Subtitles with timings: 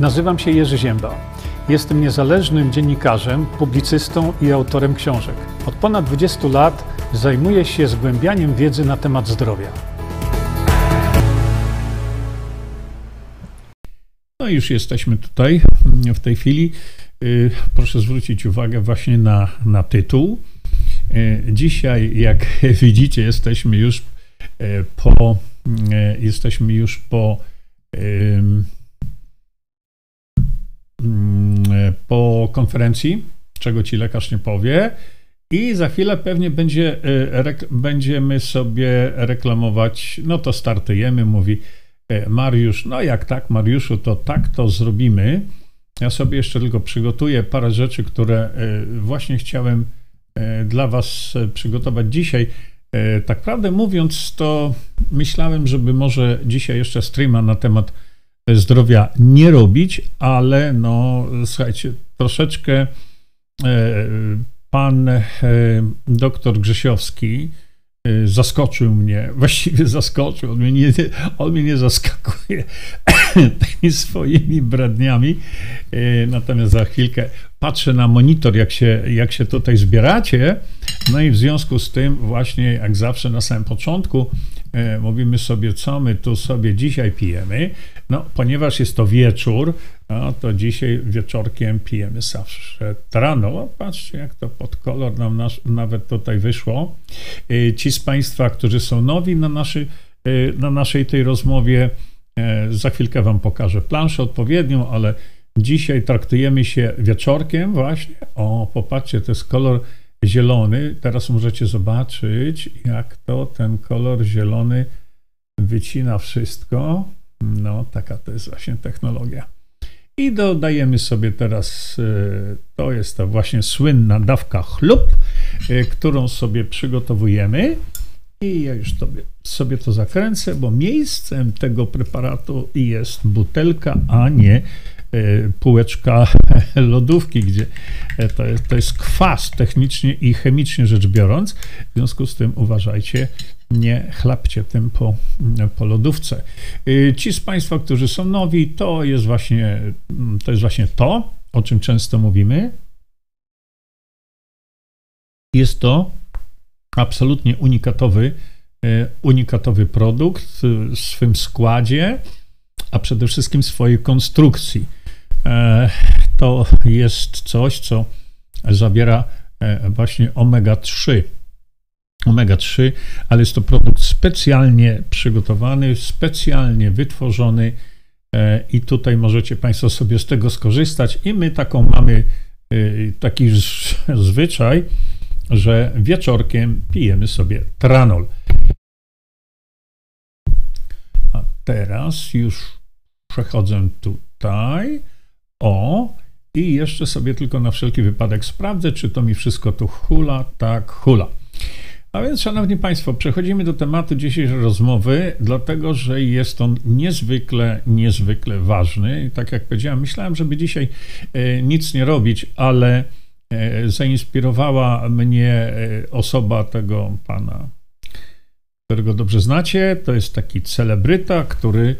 [0.00, 1.14] Nazywam się Jerzy Ziemba.
[1.68, 5.34] Jestem niezależnym dziennikarzem, publicystą i autorem książek.
[5.66, 9.72] Od ponad 20 lat zajmuję się zgłębianiem wiedzy na temat zdrowia.
[14.40, 15.60] No już jesteśmy tutaj
[16.14, 16.72] w tej chwili.
[17.24, 20.40] Y, proszę zwrócić uwagę właśnie na, na tytuł.
[21.14, 22.46] Y, dzisiaj, jak
[22.82, 24.02] widzicie, jesteśmy już y,
[24.96, 25.36] po,
[26.18, 27.38] jesteśmy już po
[32.08, 33.24] po konferencji,
[33.58, 34.90] czego ci lekarz nie powie.
[35.52, 41.60] I za chwilę pewnie będzie, e, będziemy sobie reklamować, no to startujemy, mówi
[42.08, 45.40] e, Mariusz, no jak tak Mariuszu, to tak to zrobimy.
[46.00, 48.50] Ja sobie jeszcze tylko przygotuję parę rzeczy, które e,
[49.00, 49.84] właśnie chciałem
[50.64, 52.46] dla Was przygotować dzisiaj.
[53.26, 54.74] Tak prawdę mówiąc, to
[55.12, 57.92] myślałem, żeby może dzisiaj jeszcze streama na temat
[58.48, 62.86] zdrowia nie robić, ale no słuchajcie, troszeczkę
[63.64, 64.06] e,
[64.70, 65.22] pan e,
[66.08, 67.50] doktor Grzesiowski
[68.06, 70.92] e, zaskoczył mnie, właściwie zaskoczył, on mnie nie,
[71.38, 72.64] on mnie nie zaskakuje
[73.80, 75.38] tymi swoimi bradniami,
[76.26, 77.30] natomiast za chwilkę
[77.60, 80.56] patrzę na monitor, jak się, jak się tutaj zbieracie,
[81.12, 84.30] no i w związku z tym właśnie jak zawsze na samym początku
[85.00, 87.70] mówimy sobie, co my tu sobie dzisiaj pijemy,
[88.10, 89.74] no, ponieważ jest to wieczór,
[90.08, 93.68] no, to dzisiaj wieczorkiem pijemy zawsze rano.
[93.78, 96.96] Patrzcie, jak to pod kolor nam nasz, nawet tutaj wyszło.
[97.50, 99.86] Y, ci z Państwa, którzy są nowi na, naszy,
[100.26, 101.90] y, na naszej tej rozmowie,
[102.68, 105.14] y, za chwilkę Wam pokażę planszę odpowiednią, ale
[105.58, 108.14] dzisiaj traktujemy się wieczorkiem właśnie.
[108.34, 109.80] O, popatrzcie, to jest kolor
[110.24, 110.96] zielony.
[111.00, 114.84] Teraz możecie zobaczyć, jak to ten kolor zielony
[115.58, 117.08] wycina wszystko.
[117.40, 119.46] No, taka to jest właśnie technologia.
[120.16, 125.00] I dodajemy sobie teraz, e, to jest ta właśnie słynna dawka chlub,
[125.70, 127.76] e, którą sobie przygotowujemy.
[128.42, 134.62] I ja już sobie, sobie to zakręcę, bo miejscem tego preparatu jest butelka, a nie
[135.60, 136.26] półeczka
[136.76, 137.66] lodówki, gdzie
[138.18, 141.52] e, to jest, to jest kwas technicznie i chemicznie rzecz biorąc.
[141.52, 143.28] W związku z tym uważajcie,
[143.70, 145.14] nie chlapcie tym po,
[145.76, 146.42] po lodówce.
[146.86, 149.80] E, ci z Państwa, którzy są nowi, to jest właśnie
[150.44, 152.70] to, jest właśnie to o czym często mówimy.
[155.54, 156.10] Jest to
[156.96, 158.34] absolutnie unikatowy,
[159.22, 162.18] unikatowy produkt w swym składzie,
[162.90, 164.86] a przede wszystkim swojej konstrukcji.
[165.46, 165.90] E,
[166.36, 168.04] to jest coś, co
[168.64, 169.24] zawiera
[169.60, 171.22] e, właśnie omega-3.
[172.26, 172.92] Omega-3,
[173.28, 177.72] ale jest to produkt specjalnie przygotowany, specjalnie wytworzony
[178.34, 181.18] e, i tutaj możecie Państwo sobie z tego skorzystać.
[181.24, 182.24] I my taką mamy
[183.20, 183.50] taki
[184.14, 184.84] zwyczaj,
[185.50, 188.26] że wieczorkiem pijemy sobie tranol.
[191.32, 192.78] A teraz już
[193.30, 195.00] przechodzę tutaj.
[195.60, 196.08] O,
[196.54, 200.44] i jeszcze sobie tylko na wszelki wypadek sprawdzę, czy to mi wszystko tu hula.
[200.58, 201.26] Tak, hula.
[202.12, 208.58] A więc, Szanowni Państwo, przechodzimy do tematu dzisiejszej rozmowy, dlatego że jest on niezwykle, niezwykle
[208.58, 209.30] ważny.
[209.34, 210.88] Tak jak powiedziałem, myślałem, żeby dzisiaj
[211.32, 213.04] e, nic nie robić, ale
[213.50, 217.68] e, zainspirowała mnie e, osoba tego pana,
[218.86, 219.96] którego dobrze znacie.
[220.04, 221.96] To jest taki celebryta, który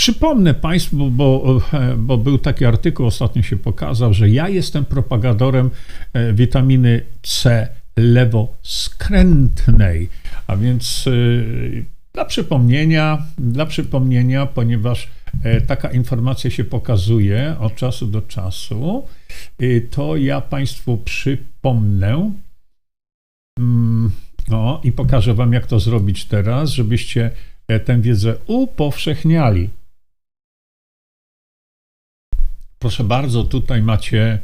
[0.00, 1.60] przypomnę Państwu, bo,
[1.98, 5.70] bo był taki artykuł, ostatnio się pokazał, że ja jestem propagatorem
[6.12, 10.08] e, witaminy C lewoskrętnej.
[10.46, 15.08] A więc y, dla przypomnienia, dla przypomnienia, ponieważ
[15.44, 19.06] e, taka informacja się pokazuje od czasu do czasu,
[19.90, 22.32] to ja Państwu przypomnę.
[23.58, 24.10] Mm,
[24.52, 27.30] o, i pokażę Wam, jak to zrobić teraz, żebyście
[27.70, 29.70] E, tę wiedzę upowszechniali.
[32.80, 34.38] Proszę bardzo, tutaj macie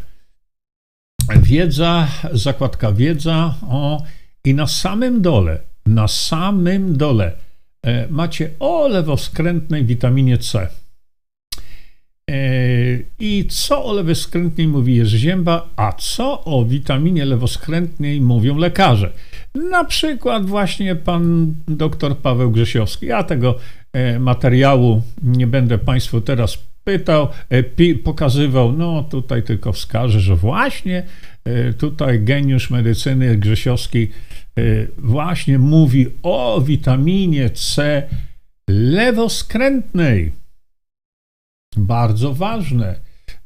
[1.42, 4.02] wiedza, zakładka wiedza, o,
[4.44, 7.32] i na samym dole, na samym dole
[7.82, 10.68] e, macie o lewoskrętnej witaminie C.
[12.30, 12.36] E,
[13.18, 19.12] I co o lewoskrętnej mówi Jerzy Zięba, a co o witaminie lewoskrętnej mówią lekarze?
[19.70, 23.06] Na przykład właśnie pan dr Paweł Grzesiowski.
[23.06, 23.58] Ja tego
[23.92, 28.72] e, materiału nie będę Państwu teraz pytał, e, pokazywał.
[28.72, 31.02] No tutaj tylko wskażę, że właśnie
[31.44, 34.08] e, tutaj geniusz medycyny Grzesiowski
[34.98, 38.02] właśnie mówi o witaminie C
[38.70, 40.32] lewoskrętnej.
[41.76, 42.94] Bardzo ważne.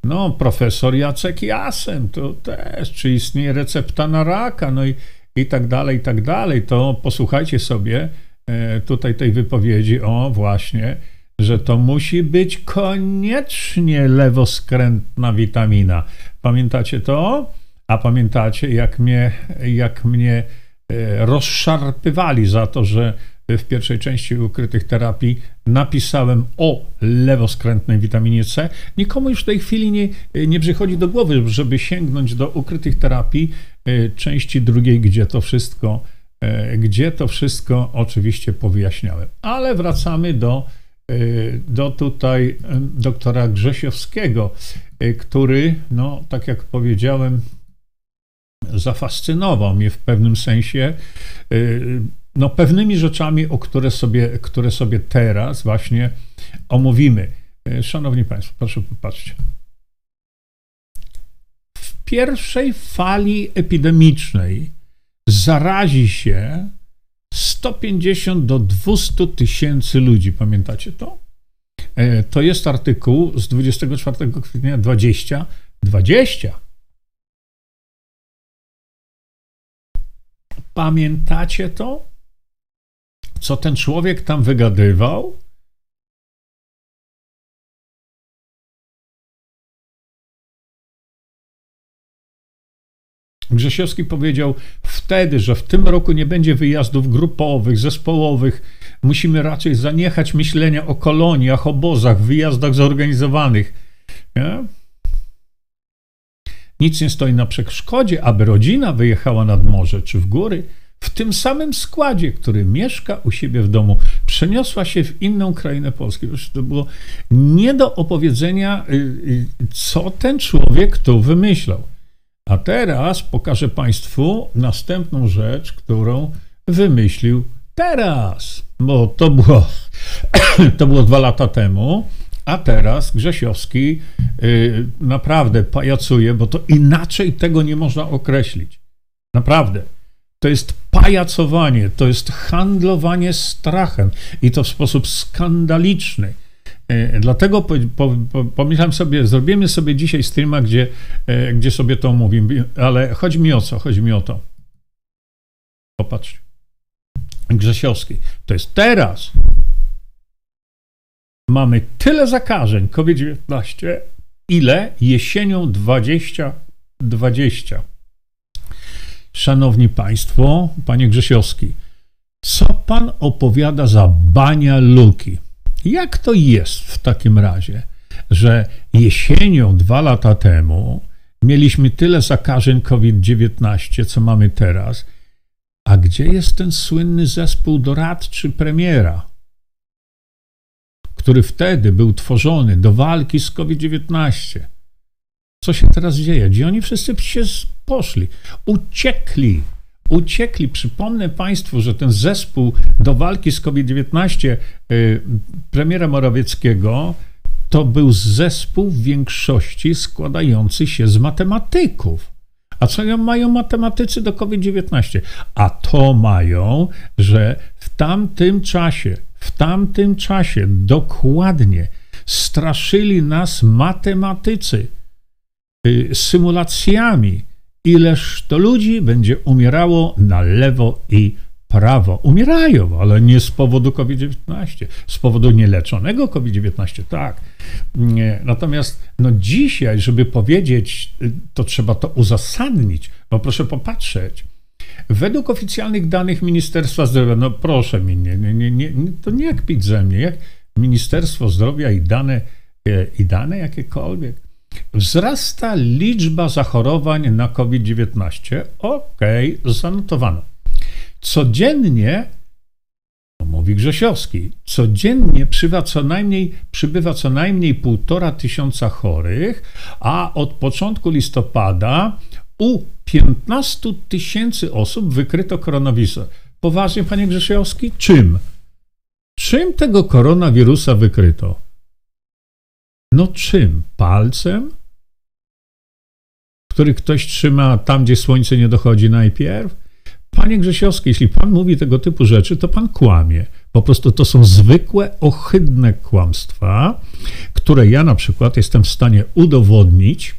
[0.05, 4.95] No, profesor Jacek Jasem, to też, czy istnieje recepta na raka, no i,
[5.37, 6.63] i tak dalej, i tak dalej.
[6.63, 8.09] To posłuchajcie sobie
[8.47, 10.97] e, tutaj tej wypowiedzi, o właśnie,
[11.41, 16.03] że to musi być koniecznie lewoskrętna witamina.
[16.43, 17.51] Pamiętacie to?
[17.87, 19.33] A pamiętacie, jak mnie,
[19.67, 20.43] jak mnie
[20.93, 23.15] e, rozszarpywali za to, że
[23.59, 28.69] w pierwszej części ukrytych terapii napisałem o lewoskrętnej witaminie C.
[28.97, 30.09] Nikomu już w tej chwili nie,
[30.47, 33.51] nie przychodzi do głowy, żeby sięgnąć do ukrytych terapii
[33.85, 36.05] e, części drugiej, gdzie to wszystko,
[36.41, 39.29] e, gdzie to wszystko oczywiście powyjaśniałem.
[39.43, 40.67] Ale wracamy do,
[41.69, 44.55] do tutaj doktora Grzesiowskiego,
[45.19, 47.41] który, no tak jak powiedziałem,
[48.75, 50.95] zafascynował mnie w pewnym sensie
[52.37, 56.11] no, pewnymi rzeczami, o które sobie, które sobie teraz właśnie
[56.69, 57.29] omówimy.
[57.83, 59.35] Szanowni Państwo, proszę popatrzcie.
[61.79, 64.71] W pierwszej fali epidemicznej
[65.29, 66.69] zarazi się
[67.35, 70.33] 150 do 200 tysięcy ludzi.
[70.33, 71.19] Pamiętacie to?
[71.97, 75.47] E, to jest artykuł z 24 kwietnia 20.
[75.83, 76.61] 20.
[80.75, 82.11] Pamiętacie to?
[83.41, 85.37] co ten człowiek tam wygadywał?
[93.51, 98.63] Grzesiowski powiedział wtedy, że w tym roku nie będzie wyjazdów grupowych, zespołowych.
[99.03, 103.75] Musimy raczej zaniechać myślenia o koloniach, obozach, wyjazdach zorganizowanych.
[104.37, 104.65] Nie?
[106.81, 110.63] Nic nie stoi na przeszkodzie, aby rodzina wyjechała nad morze czy w góry
[111.01, 115.93] w tym samym składzie, który mieszka u siebie w domu, przeniosła się w inną krainę
[115.93, 116.29] Polski.
[116.53, 116.87] To było
[117.31, 121.83] nie do opowiedzenia, y, y, co ten człowiek tu wymyślał.
[122.51, 126.31] A teraz pokażę Państwu następną rzecz, którą
[126.69, 127.45] wymyślił
[127.75, 129.67] teraz, bo to było,
[130.79, 132.09] to było dwa lata temu.
[132.45, 134.01] A teraz Grzesiowski
[134.43, 138.81] yy, naprawdę pajacuje, bo to inaczej tego nie można określić.
[139.35, 139.83] Naprawdę.
[140.39, 144.11] To jest pajacowanie, to jest handlowanie strachem
[144.43, 146.33] i to w sposób skandaliczny.
[146.91, 150.87] E, dlatego po, po, po, pomyślałem sobie, zrobimy sobie dzisiaj streama, gdzie,
[151.27, 153.79] e, gdzie sobie to mówimy, ale chodzi mi o co?
[153.79, 154.41] Chodzi mi o to.
[156.01, 156.41] Popatrz.
[157.49, 158.17] Grzesiowski.
[158.47, 159.31] To jest teraz.
[161.51, 163.97] Mamy tyle zakażeń COVID-19,
[164.49, 167.83] ile jesienią 2020.
[169.33, 171.75] Szanowni Państwo, Panie Grzesiowski,
[172.45, 175.39] co Pan opowiada za bania luki?
[175.85, 177.83] Jak to jest w takim razie,
[178.31, 181.05] że jesienią dwa lata temu
[181.43, 185.07] mieliśmy tyle zakażeń COVID-19, co mamy teraz,
[185.85, 189.27] a gdzie jest ten słynny zespół doradczy premiera,
[191.15, 194.61] który wtedy był tworzony do walki z COVID-19?
[195.65, 196.51] Co się teraz dzieje?
[196.51, 197.41] Gdzie oni wszyscy się
[197.85, 198.29] poszli?
[198.67, 199.63] Uciekli.
[200.11, 200.69] Uciekli.
[200.69, 204.57] Przypomnę Państwu, że ten zespół do walki z COVID-19
[204.93, 205.21] y,
[205.71, 207.15] premiera Morawieckiego
[207.69, 212.31] to był zespół w większości składający się z matematyków.
[212.81, 215.21] A co mają matematycy do COVID-19?
[215.55, 221.89] A to mają, że w tamtym czasie, w tamtym czasie dokładnie
[222.27, 224.87] straszyli nas matematycy
[225.87, 227.43] Y, symulacjami,
[227.85, 231.35] ileż to ludzi będzie umierało na lewo i
[231.71, 232.17] prawo.
[232.23, 237.41] Umierają, ale nie z powodu COVID-19, z powodu nieleczonego COVID-19, tak.
[237.95, 238.41] Nie.
[238.45, 244.45] Natomiast no dzisiaj, żeby powiedzieć, y, to trzeba to uzasadnić, bo proszę popatrzeć.
[245.09, 249.85] Według oficjalnych danych Ministerstwa Zdrowia, no proszę mi, nie, nie, nie, to nie jak pić
[249.85, 250.35] ze mnie, jak
[250.77, 252.41] Ministerstwo Zdrowia i dane,
[252.89, 254.37] e, i dane jakiekolwiek,
[254.95, 258.63] Wzrasta liczba zachorowań na COVID-19.
[258.79, 259.21] Ok,
[259.65, 260.43] zanotowano.
[261.21, 262.27] Codziennie,
[263.47, 269.63] mówi Grzesiowski, codziennie przybywa co najmniej, przybywa co najmniej półtora tysiąca chorych,
[270.01, 272.19] a od początku listopada
[272.59, 276.27] u 15 tysięcy osób wykryto koronawirusa.
[276.61, 277.91] Poważnie, panie Grzesiowski?
[277.99, 278.39] Czym?
[279.39, 281.70] Czym tego koronawirusa wykryto?
[283.13, 283.83] No czym?
[283.97, 284.71] Palcem?
[286.73, 289.77] Który ktoś trzyma tam, gdzie słońce nie dochodzi najpierw?
[290.31, 293.47] Panie Grzesiowski, jeśli pan mówi tego typu rzeczy, to pan kłamie.
[293.73, 297.01] Po prostu to są zwykłe, ohydne kłamstwa,
[297.53, 300.35] które ja na przykład jestem w stanie udowodnić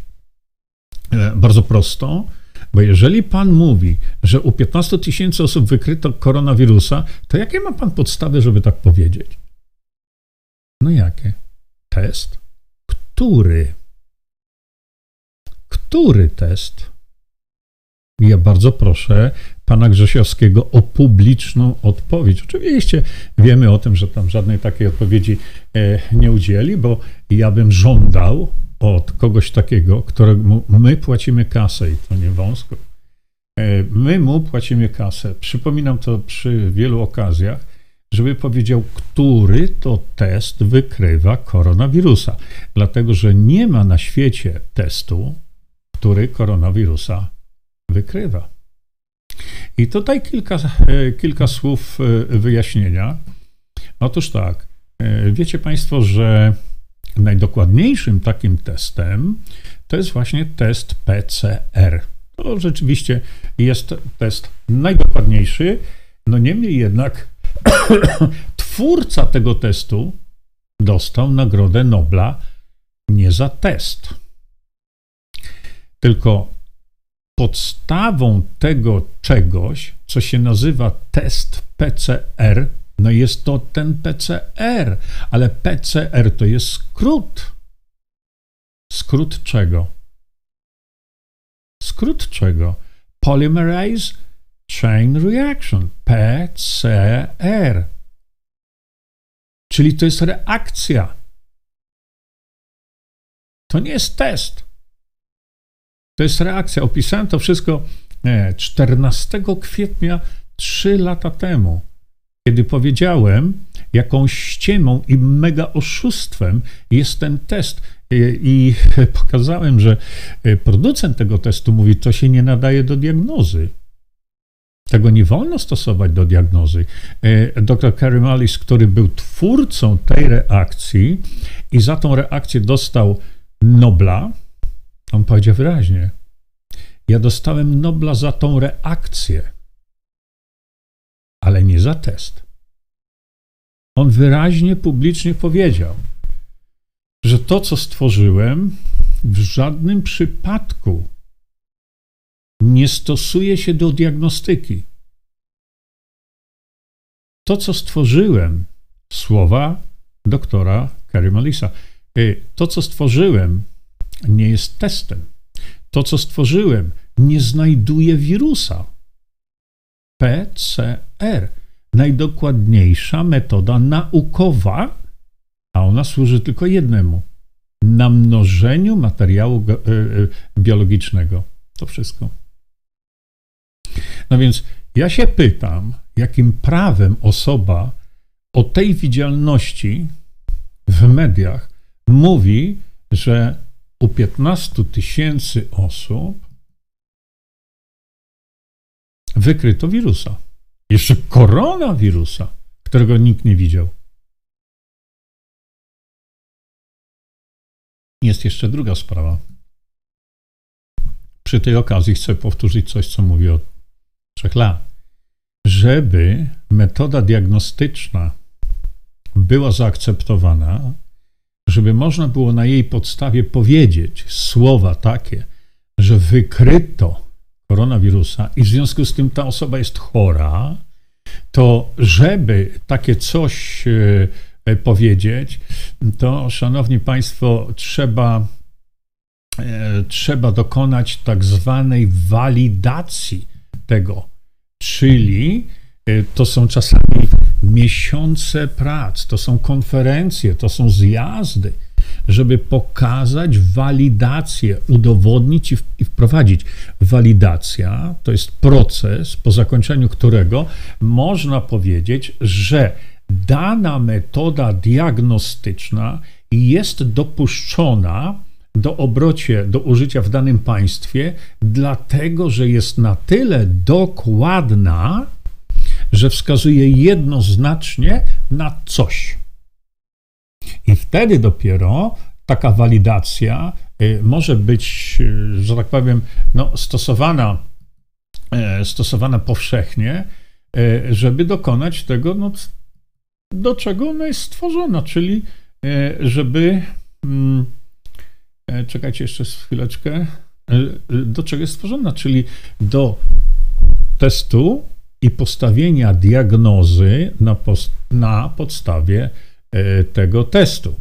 [1.12, 2.26] e, bardzo prosto,
[2.74, 7.92] bo jeżeli pan mówi, że u 15 tysięcy osób wykryto koronawirusa, to jakie ma pan
[7.92, 9.38] podstawy, żeby tak powiedzieć?
[10.82, 11.34] No jakie?
[11.90, 12.42] Test?
[13.22, 13.74] Który?
[15.70, 16.92] Który test?
[18.22, 19.32] Ja bardzo proszę
[19.66, 22.42] pana Grzesiowskiego o publiczną odpowiedź.
[22.42, 23.02] Oczywiście
[23.38, 25.38] wiemy o tym, że tam żadnej takiej odpowiedzi
[25.76, 27.00] e, nie udzieli, bo
[27.30, 32.76] ja bym żądał od kogoś takiego, któremu my płacimy kasę i to nie wąsko.
[33.60, 35.36] E, my mu płacimy kasę.
[35.36, 37.71] Przypominam to przy wielu okazjach,
[38.14, 42.38] żeby powiedział, który to test wykrywa koronawirusa.
[42.76, 45.36] Dlatego, że nie ma na świecie testu,
[45.92, 47.30] który koronawirusa
[47.92, 48.50] wykrywa.
[49.78, 53.18] I tutaj kilka, e, kilka słów e, wyjaśnienia.
[54.00, 54.68] Otóż tak,
[55.32, 56.54] wiecie Państwo, że
[57.18, 59.38] najdokładniejszym takim testem
[59.88, 62.02] to jest właśnie test PCR.
[62.36, 63.22] To rzeczywiście
[63.58, 65.80] jest test najdokładniejszy.
[66.28, 67.28] No niemniej jednak
[68.56, 70.12] twórca tego testu
[70.80, 72.42] dostał Nagrodę Nobla
[73.10, 74.14] nie za test,
[76.00, 76.54] tylko
[77.40, 82.68] podstawą tego czegoś, co się nazywa test PCR,
[83.00, 84.98] no jest to ten PCR,
[85.32, 87.52] ale PCR to jest skrót.
[88.94, 89.88] Skrót czego?
[91.84, 92.76] Skrót czego?
[93.20, 94.14] Polymerase
[94.80, 97.84] Chain Reaction, PCR.
[99.72, 101.14] Czyli to jest reakcja.
[103.72, 104.64] To nie jest test.
[106.18, 106.84] To jest reakcja.
[106.84, 107.84] Opisałem to wszystko
[108.58, 110.20] 14 kwietnia
[110.56, 111.82] 3 lata temu
[112.48, 113.54] kiedy powiedziałem,
[113.94, 116.62] jaką ściemą i mega oszustwem
[116.92, 117.82] jest ten test.
[118.42, 118.76] I
[119.22, 119.98] pokazałem, że
[120.64, 123.70] producent tego testu mówi, to się nie nadaje do diagnozy.
[124.92, 126.86] Tego nie wolno stosować do diagnozy.
[127.62, 131.22] Dr Kerry Mullis, który był twórcą tej reakcji
[131.72, 133.20] i za tą reakcję dostał
[133.62, 134.32] Nobla,
[135.12, 136.10] on powiedział wyraźnie:
[137.08, 139.52] Ja dostałem Nobla za tą reakcję
[141.42, 142.44] ale nie za test.
[143.98, 145.96] On wyraźnie, publicznie powiedział,
[147.26, 148.78] że to, co stworzyłem,
[149.24, 151.08] w żadnym przypadku
[152.62, 154.84] nie stosuje się do diagnostyki.
[157.48, 158.66] To, co stworzyłem,
[159.14, 159.82] słowa
[160.26, 161.70] doktora Kerry Malisa,
[162.18, 163.64] y, to, co stworzyłem,
[164.28, 165.26] nie jest testem.
[165.92, 168.86] To, co stworzyłem, nie znajduje wirusa.
[170.22, 171.50] PCR.
[171.94, 174.98] Najdokładniejsza metoda naukowa,
[175.74, 177.22] a ona służy tylko jednemu
[177.82, 179.78] namnożeniu materiału e, e,
[180.58, 181.44] biologicznego.
[181.78, 182.30] To wszystko.
[184.30, 184.64] No więc
[184.96, 187.92] ja się pytam, jakim prawem osoba
[188.54, 190.08] o tej widzialności
[190.88, 191.70] w mediach
[192.08, 192.78] mówi,
[193.12, 193.64] że
[194.00, 196.46] u 15 tysięcy osób
[199.36, 200.36] wykryto wirusa.
[200.90, 203.90] Jeszcze koronawirusa, którego nikt nie widział.
[208.24, 209.38] Jest jeszcze druga sprawa.
[211.44, 213.71] Przy tej okazji chcę powtórzyć coś, co mówię od
[214.42, 214.92] trzech lat.
[215.68, 218.32] Żeby metoda diagnostyczna
[219.36, 220.94] była zaakceptowana,
[221.70, 225.44] żeby można było na jej podstawie powiedzieć słowa takie,
[225.98, 227.26] że wykryto
[227.68, 230.78] koronawirusa i w związku z tym ta osoba jest chora,
[231.52, 233.86] to żeby takie coś
[234.66, 235.60] e, powiedzieć,
[236.18, 238.48] to szanowni państwo, trzeba,
[239.60, 243.48] e, trzeba dokonać tak zwanej walidacji
[243.86, 244.31] tego,
[244.82, 245.68] czyli
[246.06, 247.28] e, to są czasami
[247.64, 251.74] miesiące prac, to są konferencje, to są zjazdy
[252.28, 256.66] żeby pokazać walidację, udowodnić i wprowadzić.
[257.02, 260.66] Walidacja to jest proces, po zakończeniu którego
[261.02, 262.92] można powiedzieć, że
[263.30, 266.20] dana metoda diagnostyczna
[266.52, 268.36] jest dopuszczona
[268.76, 275.26] do obrocie, do użycia w danym państwie, dlatego że jest na tyle dokładna,
[276.12, 279.38] że wskazuje jednoznacznie na coś.
[280.88, 286.22] I wtedy dopiero taka walidacja y, może być, y, że tak powiem,
[286.54, 287.58] no, stosowana,
[288.52, 290.24] e, stosowana powszechnie,
[291.10, 292.52] żeby dokonać tego, no,
[293.54, 295.44] do czego ona jest stworzona, czyli
[296.20, 296.82] żeby
[297.24, 297.66] mm,
[298.88, 300.26] czekajcie jeszcze chwileczkę, e,
[301.10, 302.44] do czego jest stworzona, czyli
[302.82, 303.20] do
[304.18, 304.84] testu
[305.22, 309.30] i postawienia diagnozy na, post, na podstawie
[310.14, 310.96] tego testu.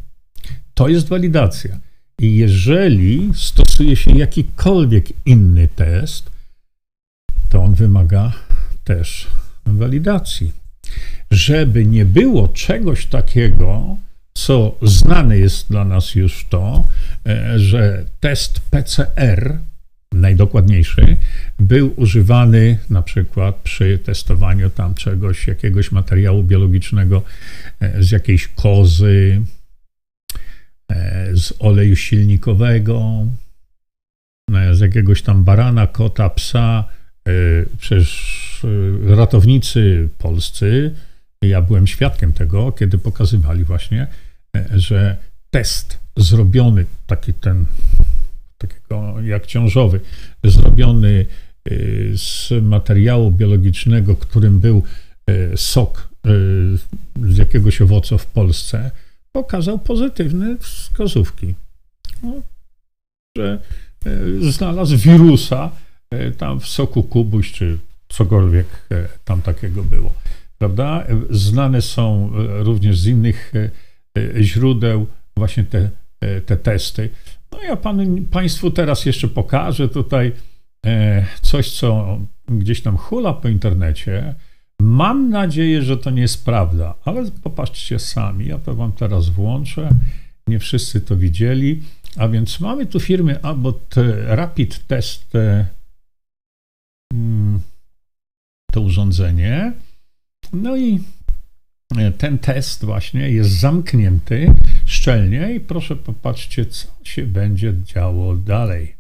[0.75, 1.81] To jest walidacja.
[2.21, 6.31] I jeżeli stosuje się jakikolwiek inny test,
[7.49, 8.33] to on wymaga
[8.85, 9.27] też
[9.67, 10.53] walidacji.
[11.31, 13.97] Żeby nie było czegoś takiego,
[14.47, 16.85] co znane jest dla nas już to,
[17.27, 19.59] e, że test PCR,
[20.13, 21.17] najdokładniejszy,
[21.59, 27.23] był używany na przykład przy testowaniu tam czegoś, jakiegoś materiału biologicznego
[27.81, 29.43] e, z jakiejś kozy,
[30.89, 33.27] e, z oleju silnikowego,
[34.73, 36.85] z jakiegoś tam barana, kota, psa,
[37.79, 38.67] przecież
[39.07, 40.95] ratownicy polscy,
[41.43, 44.07] ja byłem świadkiem tego, kiedy pokazywali właśnie,
[44.75, 45.17] że
[45.51, 47.67] test zrobiony, taki ten,
[48.59, 50.01] takiego jak ciążowy,
[50.45, 51.27] zrobiony
[51.71, 54.83] y, z materiału biologicznego, którym był
[55.31, 56.31] y, sok y,
[57.33, 58.91] z jakiegoś owocu w Polsce,
[59.33, 61.55] pokazał pozytywne wskazówki.
[62.23, 62.43] No,
[63.39, 63.59] że
[64.41, 65.71] znalazł wirusa
[66.39, 67.79] tam w soku kubuś, czy
[68.09, 68.67] cokolwiek
[69.25, 70.15] tam takiego było.
[70.59, 71.07] Prawda?
[71.31, 72.31] Znane są
[72.63, 73.53] również z innych
[74.41, 75.91] źródeł właśnie te,
[76.47, 77.09] te testy.
[77.53, 80.33] No ja panu, Państwu teraz jeszcze pokażę tutaj
[81.43, 84.35] coś, co gdzieś tam hula po internecie.
[84.81, 88.47] Mam nadzieję, że to nie jest prawda, ale popatrzcie sami.
[88.47, 89.91] Ja to Wam teraz włączę.
[90.47, 91.83] Nie wszyscy to widzieli.
[92.17, 93.95] A więc mamy tu firmy Abbott
[94.27, 95.33] Rapid Test.
[97.13, 97.61] Hmm,
[98.73, 99.73] to urządzenie.
[100.53, 101.01] No i e,
[102.19, 104.55] ten test właśnie jest zamknięty
[104.87, 108.97] szczelnie i proszę popatrzcie, co się będzie działo dalej.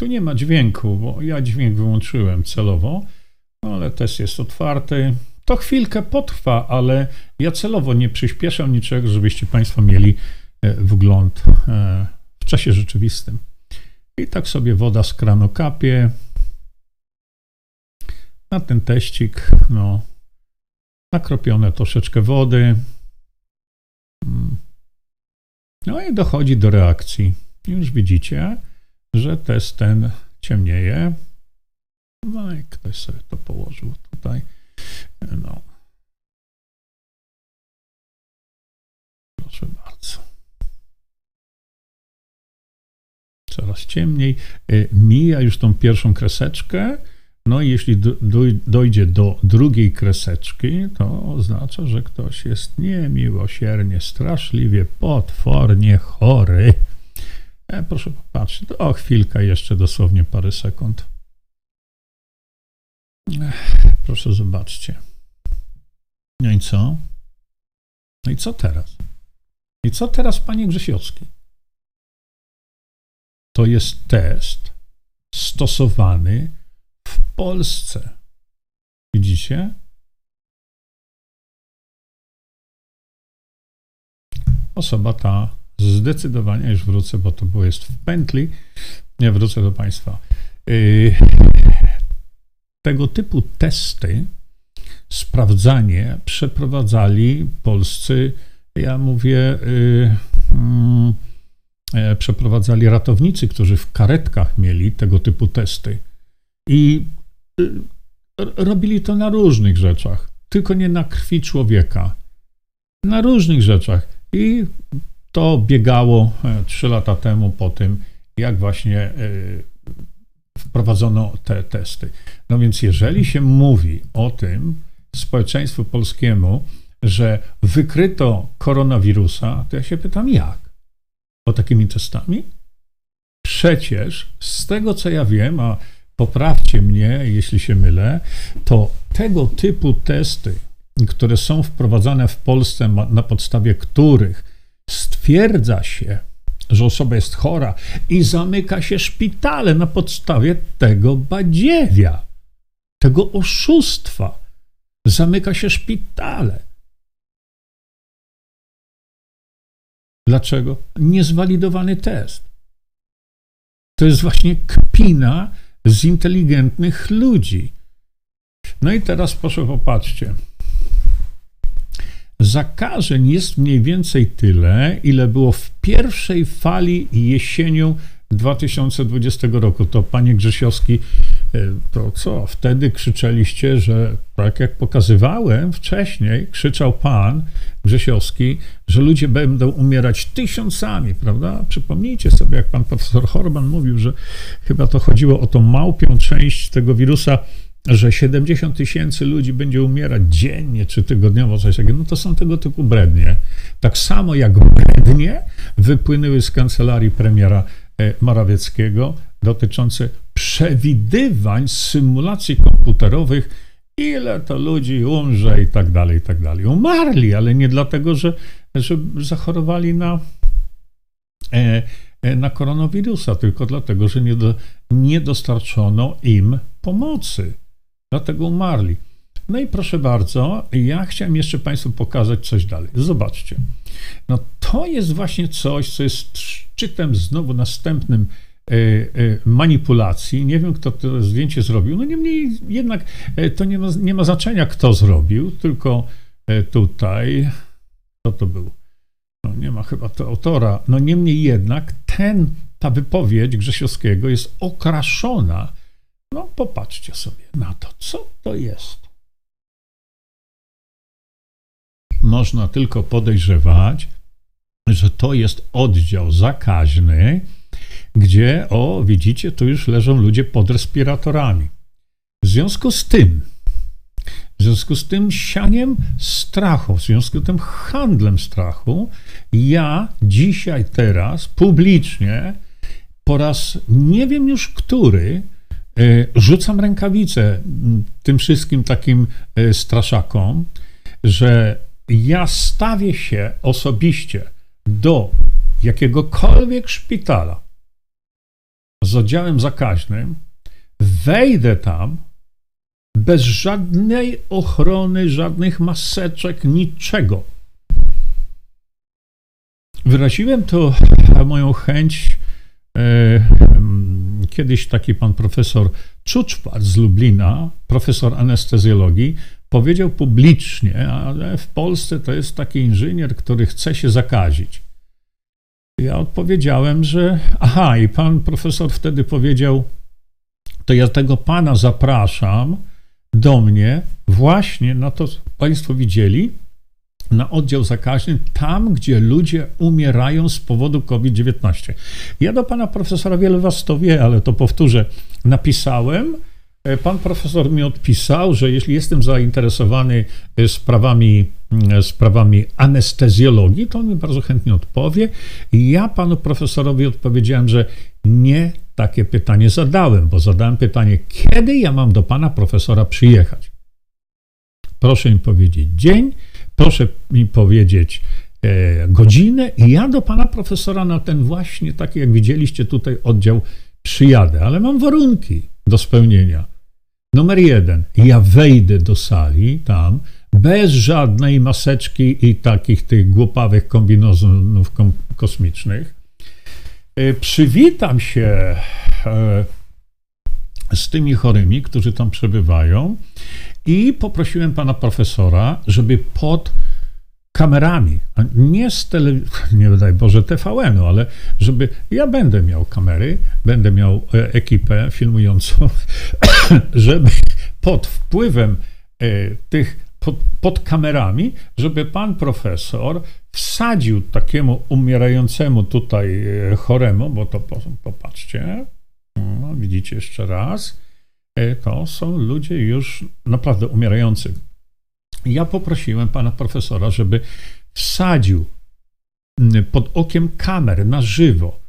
[0.00, 3.02] Tu nie ma dźwięku, bo ja dźwięk wyłączyłem celowo,
[3.62, 5.14] ale test jest otwarty.
[5.44, 7.06] To chwilkę potrwa, ale
[7.38, 10.16] ja celowo nie przyspieszam niczego, żebyście Państwo mieli
[10.62, 12.06] e, wgląd e,
[12.40, 13.38] w czasie rzeczywistym.
[14.18, 16.10] I tak sobie woda z kranu kapie.
[18.56, 20.02] Na ten teścik, no,
[21.12, 22.76] nakropione troszeczkę wody.
[24.26, 24.56] Mm.
[25.86, 27.34] No i dochodzi do reakcji.
[27.68, 28.56] Już widzicie,
[29.14, 31.12] że test ten ciemnieje.
[32.26, 34.42] No i ktoś sobie to położył tutaj.
[35.42, 35.62] No.
[39.40, 40.18] Proszę bardzo.
[43.50, 44.36] coraz ciemniej.
[44.72, 46.98] Y, mija już tą pierwszą kreseczkę.
[47.46, 47.96] No i jeśli
[48.66, 56.74] dojdzie do drugiej kreseczki, to oznacza, że ktoś jest niemiłosiernie, straszliwie, potwornie chory.
[57.68, 61.06] E, proszę popatrzeć, o chwilkę jeszcze, dosłownie parę sekund.
[64.06, 64.94] Proszę zobaczcie.
[66.40, 66.96] No i co?
[68.26, 68.96] No i co teraz?
[69.84, 71.26] I co teraz, panie Grzesiowski?
[73.56, 74.70] to jest test
[75.34, 76.50] stosowany
[77.36, 78.08] Polsce.
[79.14, 79.74] Widzicie?
[84.74, 88.50] Osoba ta zdecydowanie, już wrócę, bo to było jest w pętli,
[89.18, 90.18] nie wrócę do Państwa.
[90.66, 91.16] Yy,
[92.82, 94.24] tego typu testy,
[95.08, 98.32] sprawdzanie przeprowadzali polscy,
[98.76, 100.16] ja mówię, yy,
[100.50, 101.14] yy,
[101.94, 105.98] E, przeprowadzali ratownicy, którzy w karetkach mieli tego typu testy.
[106.68, 107.25] I y,
[108.56, 112.14] robili to na różnych rzeczach, tylko nie na krwi człowieka.
[113.04, 114.08] Na różnych rzeczach.
[114.32, 114.64] I
[115.32, 118.02] to biegało e, trzy lata temu po tym,
[118.36, 119.12] jak właśnie e,
[120.58, 122.10] wprowadzono te testy.
[122.50, 124.74] No więc jeżeli się mówi o tym
[125.16, 126.64] społeczeństwu polskiemu,
[127.02, 130.66] że wykryto koronawirusa, to ja się pytam jak?
[131.46, 132.42] o takimi testami?
[133.44, 135.76] Przecież z tego co ja wiem, a
[136.16, 138.20] poprawcie mnie, jeśli się mylę,
[138.64, 140.54] to tego typu testy,
[141.08, 144.44] które są wprowadzane w Polsce, na podstawie których
[144.90, 146.18] stwierdza się,
[146.70, 147.74] że osoba jest chora
[148.08, 152.26] i zamyka się szpitale na podstawie tego badziewia,
[152.98, 154.46] tego oszustwa.
[155.06, 156.62] Zamyka się szpitale.
[160.28, 160.76] Dlaczego?
[160.96, 162.44] Niezwalidowany test.
[163.98, 165.50] To jest właśnie kpina
[165.86, 167.72] z inteligentnych ludzi.
[168.82, 170.34] No i teraz proszę popatrzcie.
[172.40, 177.96] zakażeń jest mniej więcej tyle, ile było w pierwszej fali jesienią
[178.30, 179.84] 2020 roku.
[179.84, 180.98] To panie Grzesiowski,
[181.90, 182.46] to co?
[182.46, 187.42] Wtedy krzyczeliście, że tak jak pokazywałem wcześniej, krzyczał pan
[187.84, 191.64] Grzesiowski, że ludzie będą umierać tysiącami, prawda?
[191.68, 194.12] Przypomnijcie sobie, jak pan profesor Horban mówił, że
[194.62, 197.38] chyba to chodziło o tą małpią część tego wirusa,
[197.88, 202.56] że 70 tysięcy ludzi będzie umierać dziennie czy tygodniowo, coś takiego, no to są tego
[202.56, 203.36] typu brednie.
[203.80, 205.42] Tak samo jak brednie
[205.78, 207.64] wypłynęły z kancelarii premiera
[208.00, 213.48] E, Morawieckiego dotyczące przewidywań symulacji komputerowych,
[213.98, 216.64] ile to ludzi umrze i tak dalej, i tak dalej.
[216.64, 218.32] Umarli, ale nie dlatego, że,
[218.74, 220.20] że zachorowali na,
[221.52, 221.82] e,
[222.22, 224.54] e, na koronawirusa, tylko dlatego, że nie, do,
[224.90, 227.52] nie dostarczono im pomocy.
[228.12, 228.96] Dlatego umarli.
[229.48, 232.90] No i proszę bardzo, ja chciałem jeszcze Państwu pokazać coś dalej.
[232.94, 233.56] Zobaczcie.
[234.28, 238.26] No to jest właśnie coś, co jest szczytem znowu następnym
[239.44, 240.46] manipulacji.
[240.46, 241.96] Nie wiem, kto to zdjęcie zrobił.
[241.96, 243.04] No niemniej jednak
[243.36, 246.06] e, to nie ma, nie ma znaczenia, kto zrobił, tylko
[246.70, 247.50] tutaj,
[248.20, 248.70] kto to był?
[249.44, 250.82] No nie ma chyba to autora.
[250.88, 255.72] No niemniej jednak ten, ta wypowiedź Grzesiowskiego jest okraszona.
[256.32, 259.06] No popatrzcie sobie na to, co to jest.
[262.26, 264.08] można tylko podejrzewać,
[264.88, 267.40] że to jest oddział zakaźny,
[268.16, 271.68] gdzie, o, widzicie, tu już leżą ludzie pod respiratorami.
[272.44, 273.40] W związku z tym,
[274.58, 279.10] w związku z tym sianiem strachu, w związku z tym handlem strachu,
[279.52, 282.54] ja dzisiaj, teraz, publicznie,
[283.24, 285.42] po raz nie wiem już który,
[285.98, 286.02] e,
[286.34, 287.60] rzucam rękawice
[288.22, 290.64] tym wszystkim takim e, straszakom,
[291.24, 294.42] że ja stawię się osobiście
[294.86, 295.30] do
[295.82, 297.65] jakiegokolwiek szpitala
[299.06, 300.34] z oddziałem zakaźnym,
[301.00, 302.16] wejdę tam
[303.16, 307.42] bez żadnej ochrony, żadnych maseczek, niczego.
[310.06, 310.94] Wyraziłem to
[311.46, 312.38] moją chęć.
[312.98, 313.48] E,
[314.50, 315.90] kiedyś taki pan profesor
[316.24, 319.36] Czuczwar z Lublina, profesor anestezjologii,
[319.68, 324.85] powiedział publicznie, ale w Polsce to jest taki inżynier, który chce się zakazić.
[326.00, 329.84] Ja odpowiedziałem, że aha, i pan profesor wtedy powiedział,
[330.84, 332.76] to ja tego pana zapraszam
[333.34, 335.24] do mnie właśnie na to,
[335.58, 336.52] państwo widzieli,
[337.30, 341.92] na oddział zakaźny, tam, gdzie ludzie umierają z powodu COVID-19.
[342.40, 345.04] Ja do pana profesora, wiele was to wie, ale to powtórzę,
[345.44, 346.36] napisałem,
[346.86, 350.24] E, pan profesor mi odpisał, że jeśli jestem zainteresowany
[350.56, 351.44] e, sprawami,
[352.02, 355.28] sprawami anestezjologii, to on mi bardzo chętnie odpowie.
[355.72, 357.84] Ja panu profesorowi odpowiedziałem, że
[358.24, 363.70] nie takie pytanie zadałem, bo zadałem pytanie, kiedy ja mam do pana profesora przyjechać.
[364.98, 366.32] Proszę mi powiedzieć dzień,
[366.76, 368.22] proszę mi powiedzieć
[368.62, 373.60] e, godzinę i ja do pana profesora na ten właśnie, taki jak widzieliście tutaj oddział
[374.02, 376.64] przyjadę, ale mam warunki do spełnienia.
[377.34, 380.20] Numer jeden, ja wejdę do sali tam
[380.60, 384.92] bez żadnej maseczki i takich tych głupawych kombinozonów
[385.36, 386.14] kosmicznych.
[387.16, 388.76] E, przywitam się
[389.26, 389.64] e,
[390.94, 393.16] z tymi chorymi, którzy tam przebywają
[393.86, 396.72] i poprosiłem pana profesora, żeby pod
[397.52, 398.20] kamerami,
[398.54, 399.32] nie z tele,
[399.72, 401.26] nie daj Boże TVN-u, ale
[401.60, 405.88] żeby ja będę miał kamery, będę miał e, ekipę filmującą,
[406.94, 407.30] żeby
[407.80, 408.76] pod wpływem
[409.68, 417.60] tych, pod, pod kamerami, żeby pan profesor wsadził takiemu umierającemu tutaj e, choremu, bo to
[418.02, 418.86] popatrzcie,
[419.60, 421.00] no, widzicie jeszcze raz,
[421.82, 424.54] to są ludzie już naprawdę umierający.
[425.44, 427.40] Ja poprosiłem pana profesora, żeby
[427.94, 428.64] wsadził
[429.92, 431.80] pod okiem kamer na żywo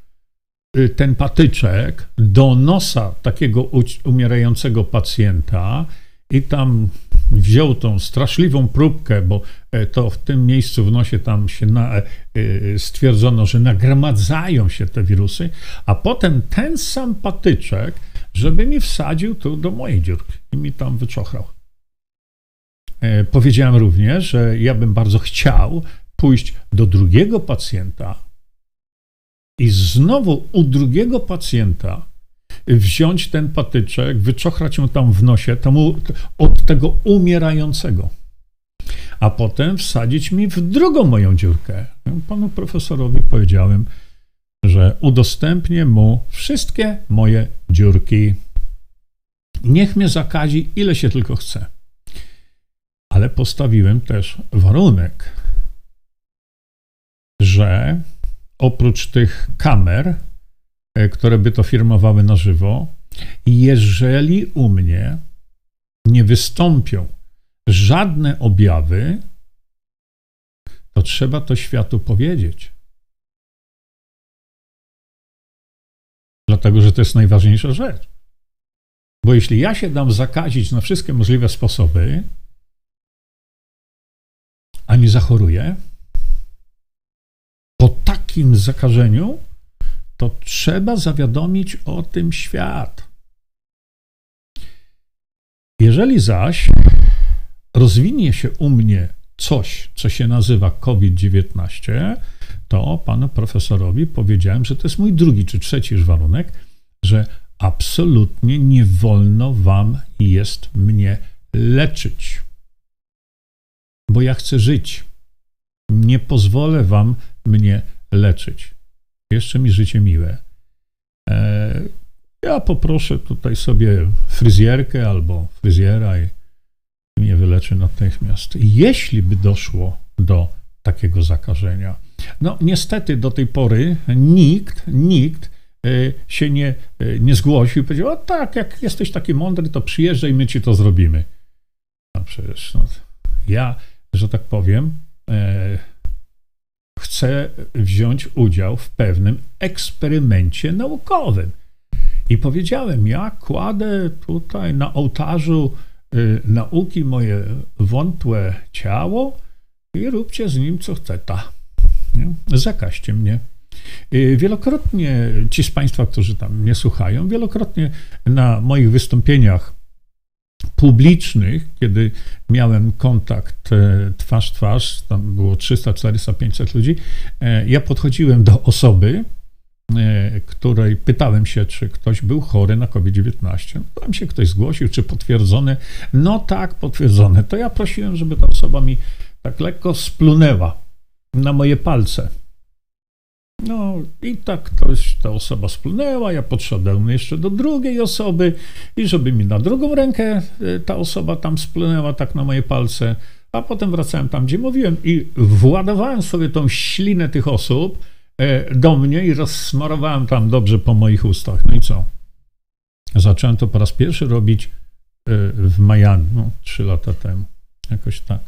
[0.77, 3.69] y, ten patyczek do nosa takiego
[4.03, 5.85] umierającego pacjenta
[6.31, 6.89] i tam
[7.31, 11.95] wziął tą straszliwą próbkę, bo e, to w tym miejscu w nosie tam się na,
[11.95, 12.03] e,
[12.35, 15.49] e, stwierdzono, że nagromadzają się te wirusy,
[15.85, 17.99] a potem ten sam patyczek,
[18.33, 21.43] żeby mi wsadził tu do mojej dziurki i mi tam wyczochrał.
[23.31, 25.83] Powiedziałem również, że ja bym bardzo chciał
[26.15, 28.23] pójść do drugiego pacjenta
[29.59, 32.05] i znowu u drugiego pacjenta
[32.67, 35.95] wziąć ten patyczek, wyczochrać mu tam w nosie temu,
[36.37, 38.09] od tego umierającego.
[39.19, 41.85] a potem wsadzić mi w drugą moją dziurkę.
[42.27, 43.85] Panu profesorowi powiedziałem,
[44.63, 48.33] że udostępnię mu wszystkie moje dziurki.
[49.63, 51.65] Niech mnie zakazi, ile się tylko chce.
[53.09, 55.31] Ale postawiłem też warunek,
[57.41, 58.01] że
[58.57, 60.15] oprócz tych kamer,
[61.11, 62.93] które by to firmowały na żywo,
[63.45, 65.17] jeżeli u mnie
[66.05, 67.07] nie wystąpią
[67.67, 69.21] żadne objawy,
[70.93, 72.71] to trzeba to światu powiedzieć.
[76.47, 78.07] Dlatego, że to jest najważniejsza rzecz.
[79.25, 82.23] Bo jeśli ja się dam zakazić na wszystkie możliwe sposoby,
[84.87, 85.75] a nie zachoruję,
[87.81, 89.39] po takim zakażeniu,
[90.17, 93.07] to trzeba zawiadomić o tym świat.
[95.81, 96.69] Jeżeli zaś
[97.75, 102.15] rozwinie się u mnie coś, co się nazywa COVID-19,
[102.67, 106.53] to panu profesorowi powiedziałem, że to jest mój drugi czy trzeci już warunek,
[107.05, 107.25] że
[107.57, 111.17] absolutnie nie wolno wam jest mnie
[111.53, 112.41] leczyć,
[114.11, 115.03] bo ja chcę żyć.
[115.89, 118.76] Nie pozwolę wam mnie leczyć.
[119.31, 120.37] Jeszcze mi życie miłe.
[121.29, 121.81] E,
[122.43, 126.27] ja poproszę tutaj sobie fryzjerkę albo fryzjera i
[127.19, 128.55] mnie wyleczy natychmiast.
[128.55, 130.49] Jeśli by doszło do
[130.81, 131.95] takiego zakażenia.
[132.41, 135.51] No niestety do tej pory nikt, nikt
[135.85, 135.89] e,
[136.27, 140.33] się nie, e, nie zgłosił i powiedział, o tak, jak jesteś taki mądry, to przyjeżdżaj,
[140.33, 141.23] my ci to zrobimy.
[142.15, 142.85] No przecież no,
[143.47, 143.75] ja,
[144.13, 144.93] że tak powiem,
[146.97, 151.51] e, chcę wziąć udział w pewnym eksperymencie naukowym.
[152.29, 155.73] I powiedziałem, ja kładę tutaj na ołtarzu
[156.15, 157.43] y, nauki moje
[157.79, 159.37] wątłe ciało
[159.95, 161.33] i róbcie z nim co chcecie.
[162.47, 163.39] Zakaźcie mnie.
[164.13, 167.91] Y, wielokrotnie ci z Państwa, którzy tam mnie słuchają, wielokrotnie
[168.25, 169.76] na moich wystąpieniach
[170.77, 172.11] publicznych, kiedy
[172.49, 176.95] miałem kontakt e, twarz twarz, tam było 300, 400, 500 ludzi,
[177.41, 179.23] e, ja podchodziłem do osoby,
[179.95, 183.81] e, której pytałem się, czy ktoś był chory na COVID-19.
[184.01, 185.77] Tam się ktoś zgłosił, czy potwierdzone.
[186.13, 187.43] No tak, potwierdzone.
[187.43, 188.97] To ja prosiłem, żeby ta osoba mi
[189.41, 190.77] tak lekko splunęła
[191.33, 192.29] na moje palce.
[193.59, 198.53] No i tak ktoś, ta osoba splunęła, ja podszedłem jeszcze do drugiej osoby
[198.97, 203.15] i żeby mi na drugą rękę y, ta osoba tam splunęła tak na moje palce,
[203.51, 207.99] a potem wracałem tam, gdzie mówiłem i władowałem sobie tą ślinę tych osób
[208.37, 211.65] e, do mnie i rozsmarowałem tam dobrze po moich ustach.
[211.65, 212.05] No i co?
[213.15, 214.69] Zacząłem to po raz pierwszy robić e,
[215.53, 217.43] w Miami, no, trzy lata temu,
[217.91, 218.39] jakoś tak.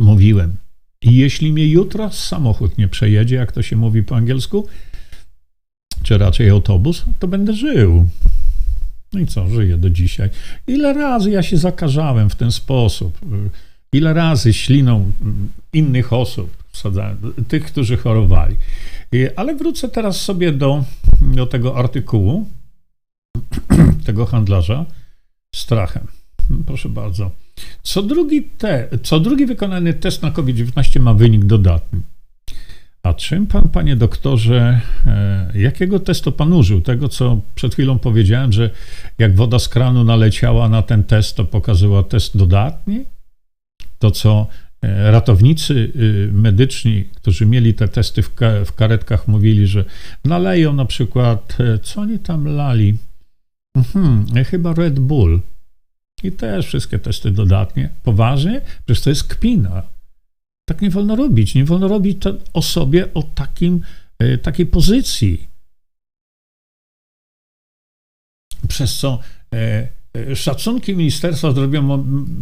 [0.00, 0.56] Mówiłem,
[1.02, 4.68] i jeśli mnie jutro samochód nie przejedzie, jak to się mówi po angielsku,
[6.02, 8.08] czy raczej autobus, to będę żył.
[9.12, 10.30] No i co, żyję do dzisiaj.
[10.66, 13.18] Ile razy ja się zakażałem w ten sposób?
[13.92, 15.12] Ile razy śliną
[15.72, 16.56] innych osób,
[17.48, 18.56] tych, którzy chorowali.
[19.36, 20.84] Ale wrócę teraz sobie do,
[21.20, 22.48] do tego artykułu,
[24.06, 24.84] tego handlarza
[25.54, 26.06] strachem.
[26.66, 27.30] Proszę bardzo.
[27.82, 32.00] Co drugi, te, co drugi wykonany test na COVID-19 ma wynik dodatni.
[33.02, 36.80] A czym pan, panie doktorze, e, jakiego testu pan użył?
[36.80, 38.70] Tego, co przed chwilą powiedziałem, że
[39.18, 43.04] jak woda z kranu naleciała na ten test, to pokazała test dodatni?
[43.98, 44.46] To, co
[44.82, 49.84] e, ratownicy y, medyczni, którzy mieli te testy w, karetkach, mówili, że
[50.24, 52.96] naleją na przykład, e, co oni tam lali?
[53.76, 55.40] Mhm, chyba Red Bull
[56.26, 57.88] i też wszystkie testy dodatnie.
[58.02, 58.60] Poważnie?
[58.84, 59.82] Przecież to jest kpina.
[60.68, 61.54] Tak nie wolno robić.
[61.54, 63.80] Nie wolno robić to osobie o takim,
[64.18, 65.48] e, takiej pozycji.
[68.68, 69.18] Przez co
[69.52, 71.82] e, e, szacunki Ministerstwa Zdrowia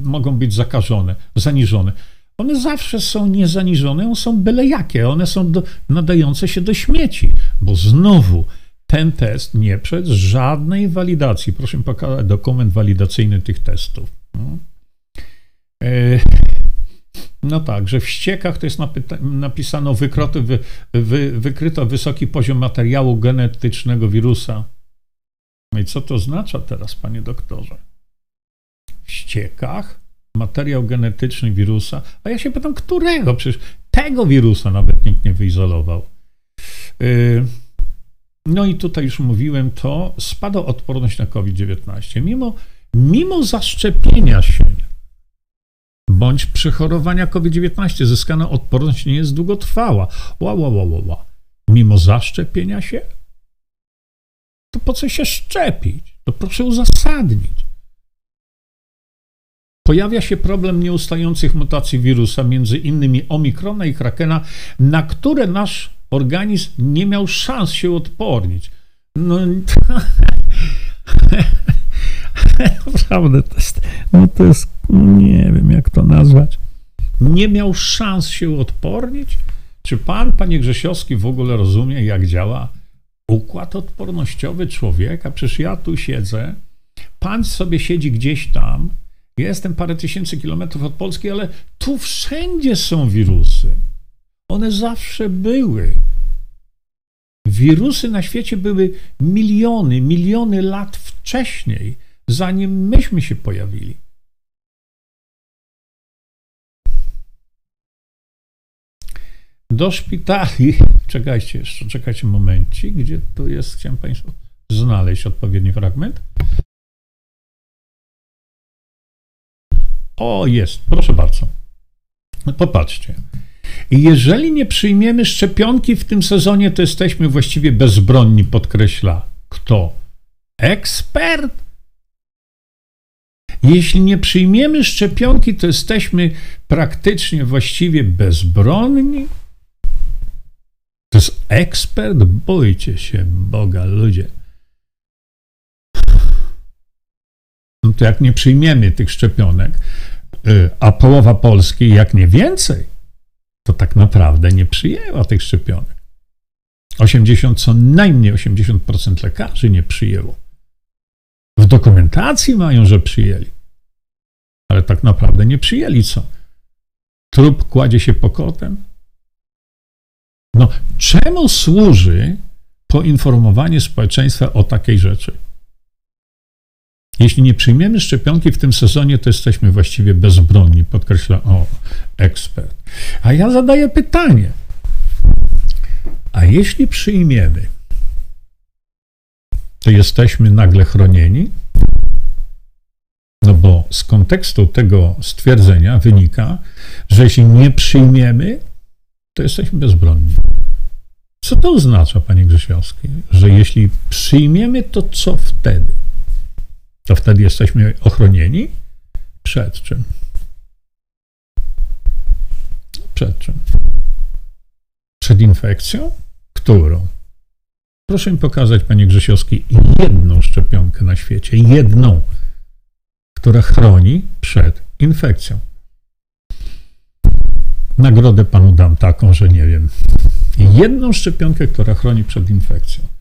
[0.05, 1.93] mogą być zakażone, zaniżone.
[2.39, 7.33] One zawsze są niezaniżone, one są byle jakie, one są do, nadające się do śmieci,
[7.61, 8.45] bo znowu
[8.87, 11.53] ten test nie przed żadnej walidacji.
[11.53, 14.13] Proszę pokazać dokument walidacyjny tych testów.
[14.35, 14.59] No,
[17.43, 18.79] no tak, że w ściekach to jest
[19.21, 20.59] napisano wykroty, wy,
[20.93, 24.65] wy, wykryto wysoki poziom materiału genetycznego wirusa.
[25.73, 27.77] No i co to oznacza teraz, panie doktorze?
[29.05, 30.01] W ściekach
[30.37, 33.35] materiał genetyczny wirusa, a ja się pytam, którego?
[33.35, 36.07] Przecież tego wirusa nawet nikt nie wyizolował.
[37.01, 37.45] Yy,
[38.47, 42.23] no i tutaj już mówiłem to, spada odporność na COVID-19.
[42.23, 42.55] Mimo,
[42.95, 44.65] mimo zaszczepienia się
[46.11, 48.05] bądź przechorowania COVID-19.
[48.05, 50.09] Zyskana odporność nie jest długotrwała.
[50.41, 51.25] Ła, ła, ła, ła, ła.
[51.69, 53.01] Mimo zaszczepienia się?
[54.75, 56.17] To po co się szczepić?
[56.25, 57.65] To proszę uzasadnić.
[59.87, 64.41] Pojawia się problem nieustających mutacji wirusa, między innymi omikrona i krakena,
[64.79, 68.71] na które nasz organizm nie miał szans się odpornić.
[69.17, 69.39] No,
[72.93, 73.81] naprawdę, to jest,
[74.13, 76.59] no to jest, nie wiem jak to nazwać.
[77.21, 79.39] Nie miał szans się odpornić?
[79.83, 82.69] Czy pan, panie Grzesiowski, w ogóle rozumie, jak działa
[83.29, 85.31] układ odpornościowy człowieka?
[85.31, 86.55] Przecież ja tu siedzę,
[87.19, 88.91] pan sobie siedzi gdzieś tam,
[89.39, 91.49] ja jestem parę tysięcy kilometrów od Polski, ale
[91.79, 93.71] tu wszędzie są wirusy.
[94.49, 95.95] One zawsze były.
[97.47, 101.97] Wirusy na świecie były miliony, miliony lat wcześniej,
[102.29, 103.97] zanim myśmy się pojawili.
[109.71, 110.75] Do szpitali,
[111.07, 114.33] czekajcie jeszcze, czekajcie momencik, gdzie tu jest, chciałem Państwu
[114.73, 116.23] znaleźć odpowiedni fragment.
[120.17, 121.49] O, jest, proszę bardzo.
[122.59, 123.15] Popatrzcie.
[123.91, 129.93] Jeżeli nie przyjmiemy szczepionki w tym sezonie, to jesteśmy właściwie bezbronni, podkreśla kto?
[130.59, 131.65] Ekspert?
[133.63, 136.31] Jeśli nie przyjmiemy szczepionki, to jesteśmy
[136.69, 139.27] praktycznie właściwie bezbronni?
[141.13, 142.19] To jest ekspert?
[142.19, 144.27] Bójcie się Boga, ludzie.
[147.85, 149.79] No to jak nie przyjmiemy tych szczepionek,
[150.47, 152.87] y, a połowa Polski, jak nie więcej,
[153.67, 155.97] to tak naprawdę nie przyjęła tych szczepionek.
[156.99, 160.39] 80, co najmniej 80% lekarzy nie przyjęło.
[161.59, 163.51] W dokumentacji mają, że przyjęli.
[164.69, 166.27] Ale tak naprawdę nie przyjęli co?
[167.31, 168.85] Trup kładzie się pokotem?
[170.55, 172.37] No, czemu służy
[172.87, 175.33] poinformowanie społeczeństwa o takiej rzeczy?
[177.25, 181.67] Jeśli nie przyjmiemy szczepionki w tym sezonie, to jesteśmy właściwie bezbronni, podkreśla o
[182.17, 182.75] ekspert.
[183.23, 184.53] A ja zadaję pytanie.
[186.33, 187.67] A jeśli przyjmiemy,
[189.79, 191.51] to jesteśmy nagle chronieni?
[193.43, 196.59] No bo z kontekstu tego stwierdzenia wynika,
[197.09, 198.59] że jeśli nie przyjmiemy,
[199.35, 200.35] to jesteśmy bezbronni.
[201.45, 203.09] Co to oznacza, panie Grzesiowski?
[203.31, 205.93] Że jeśli przyjmiemy, to co wtedy?
[207.07, 208.69] To wtedy jesteśmy ochronieni?
[209.43, 210.05] Przed czym?
[213.15, 213.55] Przed czym?
[215.23, 216.11] Przed infekcją?
[216.53, 217.07] Którą?
[218.09, 219.65] Proszę mi pokazać, panie Grzesiowski,
[219.99, 222.23] jedną szczepionkę na świecie, jedną,
[223.37, 225.59] która chroni przed infekcją.
[227.99, 229.89] Nagrodę panu dam taką, że nie wiem.
[230.59, 233.14] Jedną szczepionkę, która chroni przed infekcją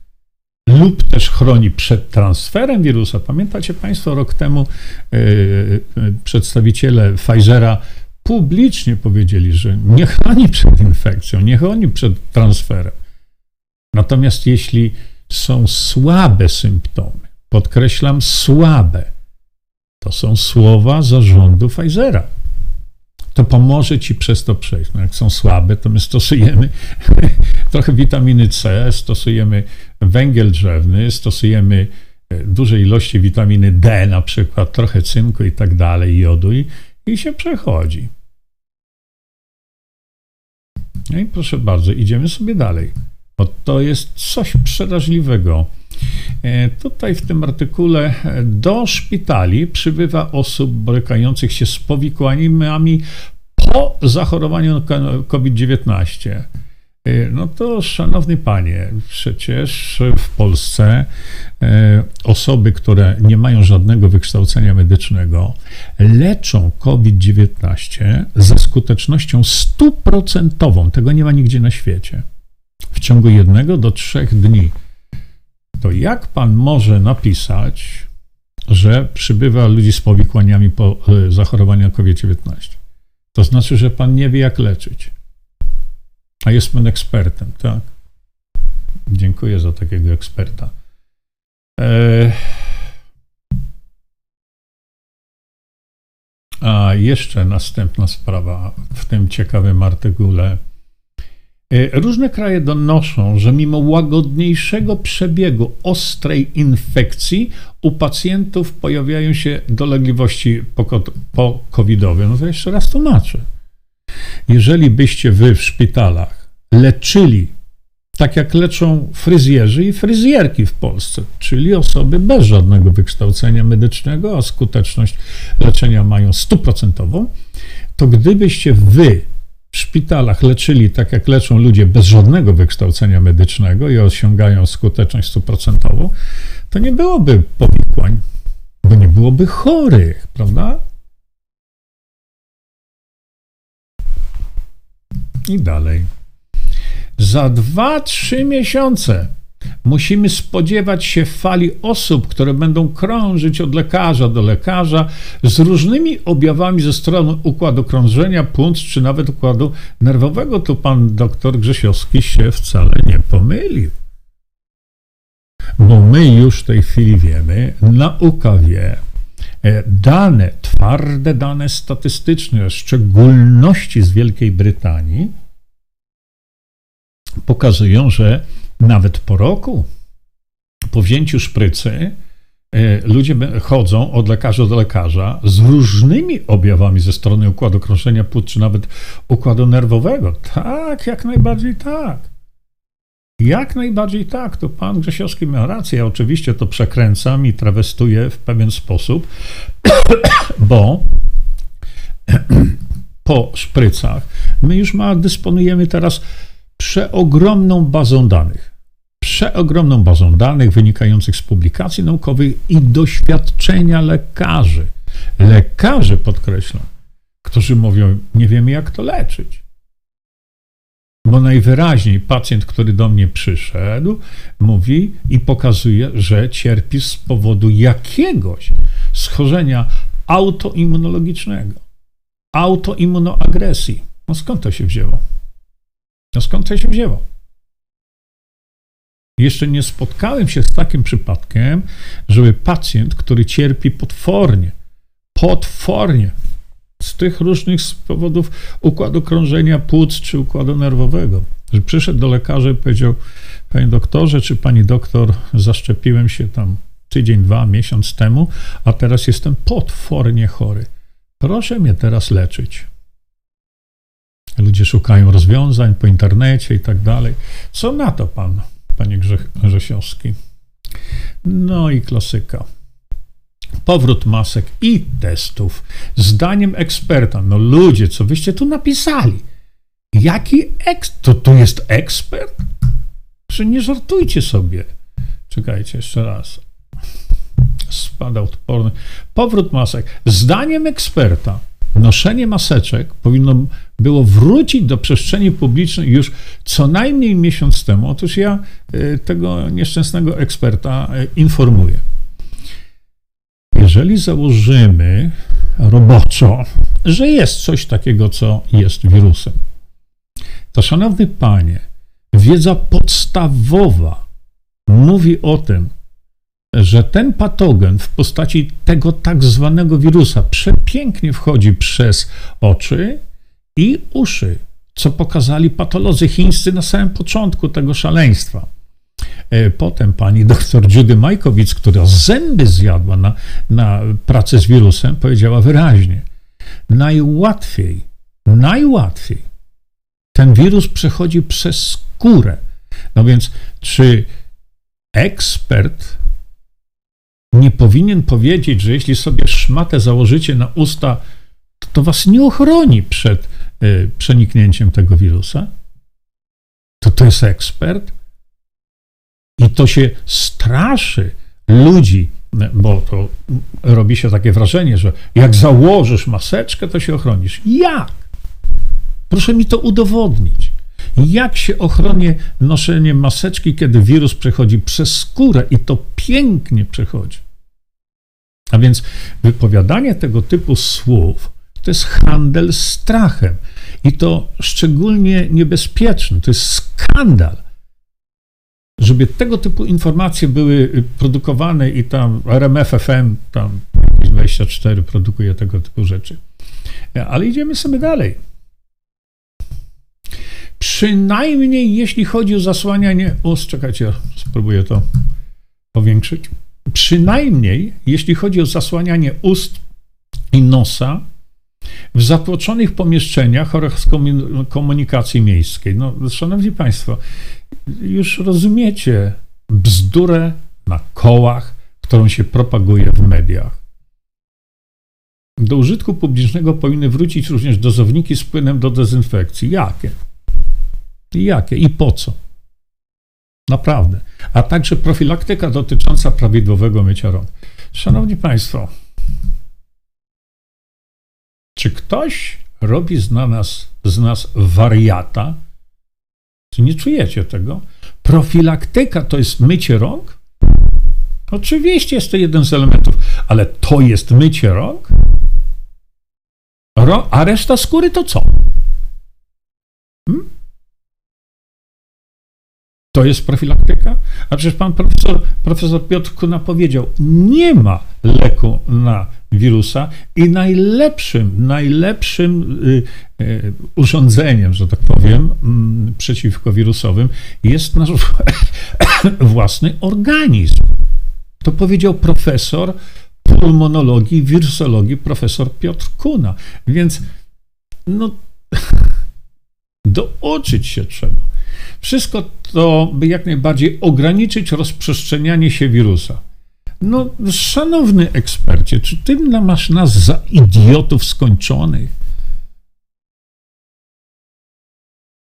[0.69, 3.19] lub też chroni przed transferem wirusa.
[3.19, 4.67] Pamiętacie Państwo, rok temu
[5.11, 5.81] yy,
[6.23, 7.77] przedstawiciele Pfizera
[8.23, 12.93] publicznie powiedzieli, że nie chroni przed infekcją, nie chroni przed transferem.
[13.95, 14.93] Natomiast jeśli
[15.31, 19.11] są słabe symptomy, podkreślam słabe,
[19.99, 22.23] to są słowa zarządu Pfizera
[23.33, 24.91] to pomoże ci przez to przejść.
[24.93, 26.69] No jak są słabe, to my stosujemy
[27.71, 29.63] trochę witaminy C, stosujemy
[30.01, 31.87] węgiel drzewny, stosujemy
[32.29, 36.65] e, duże ilości witaminy D, na przykład trochę cynku i tak dalej, jodu i,
[37.05, 38.07] i się przechodzi.
[41.09, 42.91] No i proszę bardzo, idziemy sobie dalej.
[43.37, 45.65] Bo to jest coś przeraźliwego.
[46.43, 53.01] E, tutaj w tym artykule e, do szpitali przybywa osób borykających się z powikłaniami
[53.55, 54.81] po zachorowaniu
[55.27, 56.29] COVID-19.
[56.29, 61.05] E, no to, szanowny panie, przecież w Polsce
[62.23, 65.53] osoby, które nie mają żadnego wykształcenia medycznego,
[65.99, 70.91] leczą COVID-19 ze skutecznością stuprocentową.
[70.91, 72.21] Tego nie ma nigdzie na świecie.
[72.91, 74.71] W ciągu jednego do trzech dni
[75.83, 78.07] to jak pan może napisać,
[78.67, 82.75] że przybywa ludzi z powikłaniami po e, zachorowaniu na COVID-19?
[83.33, 85.11] To znaczy, że pan nie wie, jak leczyć.
[86.45, 87.79] A jest pan ekspertem, tak?
[89.07, 90.69] Dziękuję za takiego eksperta.
[91.79, 92.31] E...
[96.61, 100.57] A jeszcze następna sprawa w tym ciekawym artykule
[101.93, 107.49] różne kraje donoszą, że mimo łagodniejszego przebiegu ostrej infekcji
[107.81, 110.63] u pacjentów pojawiają się dolegliwości
[111.31, 112.27] po-covidowe.
[112.27, 113.39] No to jeszcze raz tłumaczę.
[114.47, 117.47] Jeżeli byście wy w szpitalach leczyli
[118.17, 124.41] tak jak leczą fryzjerzy i fryzjerki w Polsce, czyli osoby bez żadnego wykształcenia medycznego, a
[124.41, 125.17] skuteczność
[125.59, 127.25] leczenia mają stuprocentową,
[127.95, 129.21] to gdybyście wy
[129.73, 136.09] w szpitalach leczyli tak jak leczą ludzie bez żadnego wykształcenia medycznego i osiągają skuteczność stuprocentową,
[136.69, 138.21] to nie byłoby powikłań,
[138.83, 140.79] bo nie byłoby chorych, prawda?
[145.49, 146.05] I dalej.
[147.17, 149.27] Za 2-3 miesiące
[149.83, 155.09] musimy spodziewać się fali osób, które będą krążyć od lekarza do lekarza
[155.43, 160.59] z różnymi objawami ze strony układu krążenia, płuc czy nawet układu nerwowego.
[160.59, 163.89] Tu pan doktor Grzesiowski się wcale nie pomylił.
[165.79, 168.95] Bo my już w tej chwili wiemy, nauka wie,
[169.63, 175.31] e, dane, twarde dane statystyczne, w szczególności z Wielkiej Brytanii,
[177.45, 178.45] pokazują, że
[178.87, 179.85] nawet po roku,
[180.91, 182.11] po wzięciu szprycy,
[182.71, 188.45] e, ludzie chodzą od lekarza do lekarza z różnymi objawami ze strony układu krążenia płuc,
[188.45, 188.87] czy nawet
[189.27, 190.33] układu nerwowego.
[190.53, 192.33] Tak, jak najbardziej tak.
[193.39, 195.99] Jak najbardziej tak, to pan Grzesiowski miał rację.
[195.99, 199.27] Ja oczywiście to przekręcam i trawestuję w pewien sposób,
[200.69, 201.03] bo
[203.23, 204.27] po szprycach
[204.61, 206.21] my już ma, dysponujemy teraz
[206.77, 208.72] przeogromną bazą danych.
[209.23, 214.85] Przeogromną bazą danych wynikających z publikacji naukowych i doświadczenia lekarzy.
[215.39, 216.83] Lekarze, podkreślam,
[217.41, 219.63] którzy mówią, nie wiemy jak to leczyć.
[221.27, 224.19] Bo najwyraźniej pacjent, który do mnie przyszedł,
[224.59, 228.69] mówi i pokazuje, że cierpi z powodu jakiegoś
[229.13, 229.85] schorzenia
[230.27, 231.79] autoimmunologicznego,
[232.55, 234.03] autoimmunoagresji.
[234.27, 235.19] No skąd to się wzięło?
[236.35, 237.32] No skąd to się wzięło?
[239.37, 241.81] Jeszcze nie spotkałem się z takim przypadkiem,
[242.29, 244.71] żeby pacjent, który cierpi potwornie,
[245.33, 246.31] potwornie
[247.01, 252.75] z tych różnych powodów układu krążenia płuc czy układu nerwowego, że przyszedł do lekarza i
[252.75, 253.15] powiedział:
[253.69, 256.77] Panie doktorze, czy pani doktor, zaszczepiłem się tam
[257.09, 258.47] tydzień, dwa, miesiąc temu,
[258.85, 260.85] a teraz jestem potwornie chory.
[261.37, 262.87] Proszę mnie teraz leczyć.
[264.57, 267.33] Ludzie szukają rozwiązań po internecie i tak dalej.
[267.71, 268.61] Co na to pan,
[268.97, 269.19] panie
[269.63, 270.33] Grzesiowski?
[271.45, 272.65] No i klasyka.
[273.85, 275.83] Powrót masek i testów.
[276.15, 279.39] Zdaniem eksperta, no ludzie, co wyście tu napisali?
[280.13, 281.13] Jaki eks...
[281.21, 282.55] To tu jest ekspert?
[283.51, 284.83] Że nie żartujcie sobie.
[285.49, 286.59] Czekajcie jeszcze raz.
[287.89, 288.91] Spada odporny.
[289.33, 290.05] Powrót masek.
[290.25, 291.59] Zdaniem eksperta
[291.95, 293.55] noszenie maseczek powinno
[293.99, 296.31] było wrócić do przestrzeni publicznej już
[296.63, 298.09] co najmniej miesiąc temu.
[298.09, 298.59] Otóż ja
[298.93, 301.97] e, tego nieszczęsnego eksperta e, informuję.
[303.75, 305.31] Jeżeli założymy
[305.79, 306.63] roboczo,
[307.05, 309.53] że jest coś takiego, co jest wirusem,
[310.71, 311.79] to szanowny panie,
[312.33, 314.27] wiedza podstawowa
[314.87, 315.89] mówi o tym,
[316.73, 322.29] że ten patogen w postaci tego tak zwanego wirusa przepięknie wchodzi przez
[322.61, 323.19] oczy
[323.77, 324.59] i uszy,
[324.95, 328.67] co pokazali patolodzy chińscy na samym początku tego szaleństwa.
[329.49, 333.33] E, potem pani doktor Judy Majkowicz, która zęby zjadła na,
[333.69, 336.21] na pracę z wirusem, powiedziała wyraźnie:
[336.89, 338.03] najłatwiej,
[338.45, 339.53] najłatwiej
[340.33, 342.57] ten wirus przechodzi przez skórę.
[343.15, 344.25] No więc, czy
[345.13, 346.17] ekspert
[347.53, 351.17] nie powinien powiedzieć, że jeśli sobie szmatę założycie na usta,
[351.79, 353.47] to, to was nie ochroni przed
[354.17, 355.67] przeniknięciem tego wirusa?
[356.99, 358.11] To to jest ekspert?
[359.59, 361.31] I to się straszy
[361.67, 362.29] ludzi,
[362.73, 363.29] bo to
[363.83, 367.61] robi się takie wrażenie, że jak założysz maseczkę, to się ochronisz.
[367.65, 368.11] Jak?
[369.29, 370.71] Proszę mi to udowodnić.
[371.17, 377.37] Jak się ochronię noszenie maseczki, kiedy wirus przechodzi przez skórę i to pięknie przechodzi?
[378.71, 379.03] A więc
[379.43, 381.51] wypowiadanie tego typu słów
[381.83, 383.55] to jest handel strachem
[384.03, 387.57] i to szczególnie niebezpieczny, to jest skandal.
[388.99, 393.79] Żeby tego typu informacje były produkowane i tam RMFFM, tam
[394.23, 396.37] 24 produkuje tego typu rzeczy.
[397.27, 398.35] Ale idziemy sobie dalej.
[400.79, 405.01] przynajmniej jeśli chodzi o zasłanianie ust, czekajcie, spróbuję to
[405.91, 406.49] powiększyć,
[406.93, 409.79] przynajmniej jeśli chodzi o zasłanianie ust
[410.51, 411.21] i nosa
[412.15, 414.05] w zatłoczonych pomieszczeniach oraz
[414.69, 415.95] komunikacji miejskiej.
[415.95, 417.17] No, szanowni Państwo,
[418.01, 419.33] już rozumiecie
[419.69, 420.51] bzdurę
[420.87, 423.83] na kołach, którą się propaguje w mediach.
[425.57, 429.69] Do użytku publicznego powinny wrócić również dozowniki z płynem do dezynfekcji.
[429.69, 430.11] Jakie?
[431.33, 432.33] Jakie i po co?
[433.69, 434.21] Naprawdę.
[434.53, 437.47] A także profilaktyka dotycząca prawidłowego mycia rąk.
[437.91, 438.87] Szanowni Państwo,
[441.83, 445.53] czy ktoś robi z nas, z nas wariata?
[446.73, 447.81] Czy nie czujecie tego?
[448.21, 450.37] Profilaktyka to jest mycie rąk?
[451.51, 453.15] Oczywiście jest to jeden z elementów,
[453.47, 455.07] ale to jest mycie rąk?
[457.31, 458.41] A reszta skóry to co?
[460.29, 460.49] Hmm?
[463.15, 464.15] To jest profilaktyka?
[464.49, 471.67] A przecież pan profesor, profesor Piotr Kuna powiedział, nie ma leku na wirusa i najlepszym,
[471.67, 473.03] najlepszym y,
[473.43, 475.49] y, urządzeniem, że tak powiem,
[476.09, 477.29] y, przeciwkowirusowym
[477.63, 478.09] jest nasz
[479.53, 480.83] własny organizm.
[481.63, 482.93] To powiedział profesor
[483.43, 486.53] pulmonologii, wirusologii, profesor Piotr Kuna.
[486.87, 487.21] Więc
[488.07, 488.35] no,
[490.05, 491.41] douczyć się trzeba.
[492.01, 496.41] Wszystko to, by jak najbardziej ograniczyć rozprzestrzenianie się wirusa.
[497.01, 502.09] No, szanowny ekspercie, czy ty masz nas za idiotów skończonych?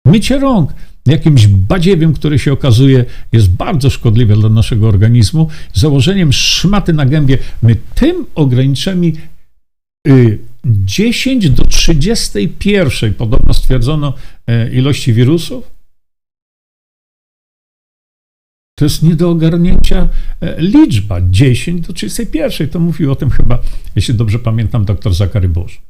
[0.06, 0.72] Mycie rąk
[1.06, 7.38] jakimś badziewiem, który się okazuje jest bardzo szkodliwe dla naszego organizmu, założeniem szmaty na gębie,
[7.62, 9.12] my tym ograniczymy
[10.08, 14.14] y, 10 do 31, podobno stwierdzono,
[14.50, 15.72] y, ilości wirusów?
[18.82, 20.08] To jest nie do ogarnięcia
[20.40, 22.68] e, liczba 10 do 31.
[22.68, 23.62] To mówił o tym chyba,
[23.96, 25.82] jeśli dobrze pamiętam, dr Zachary Bush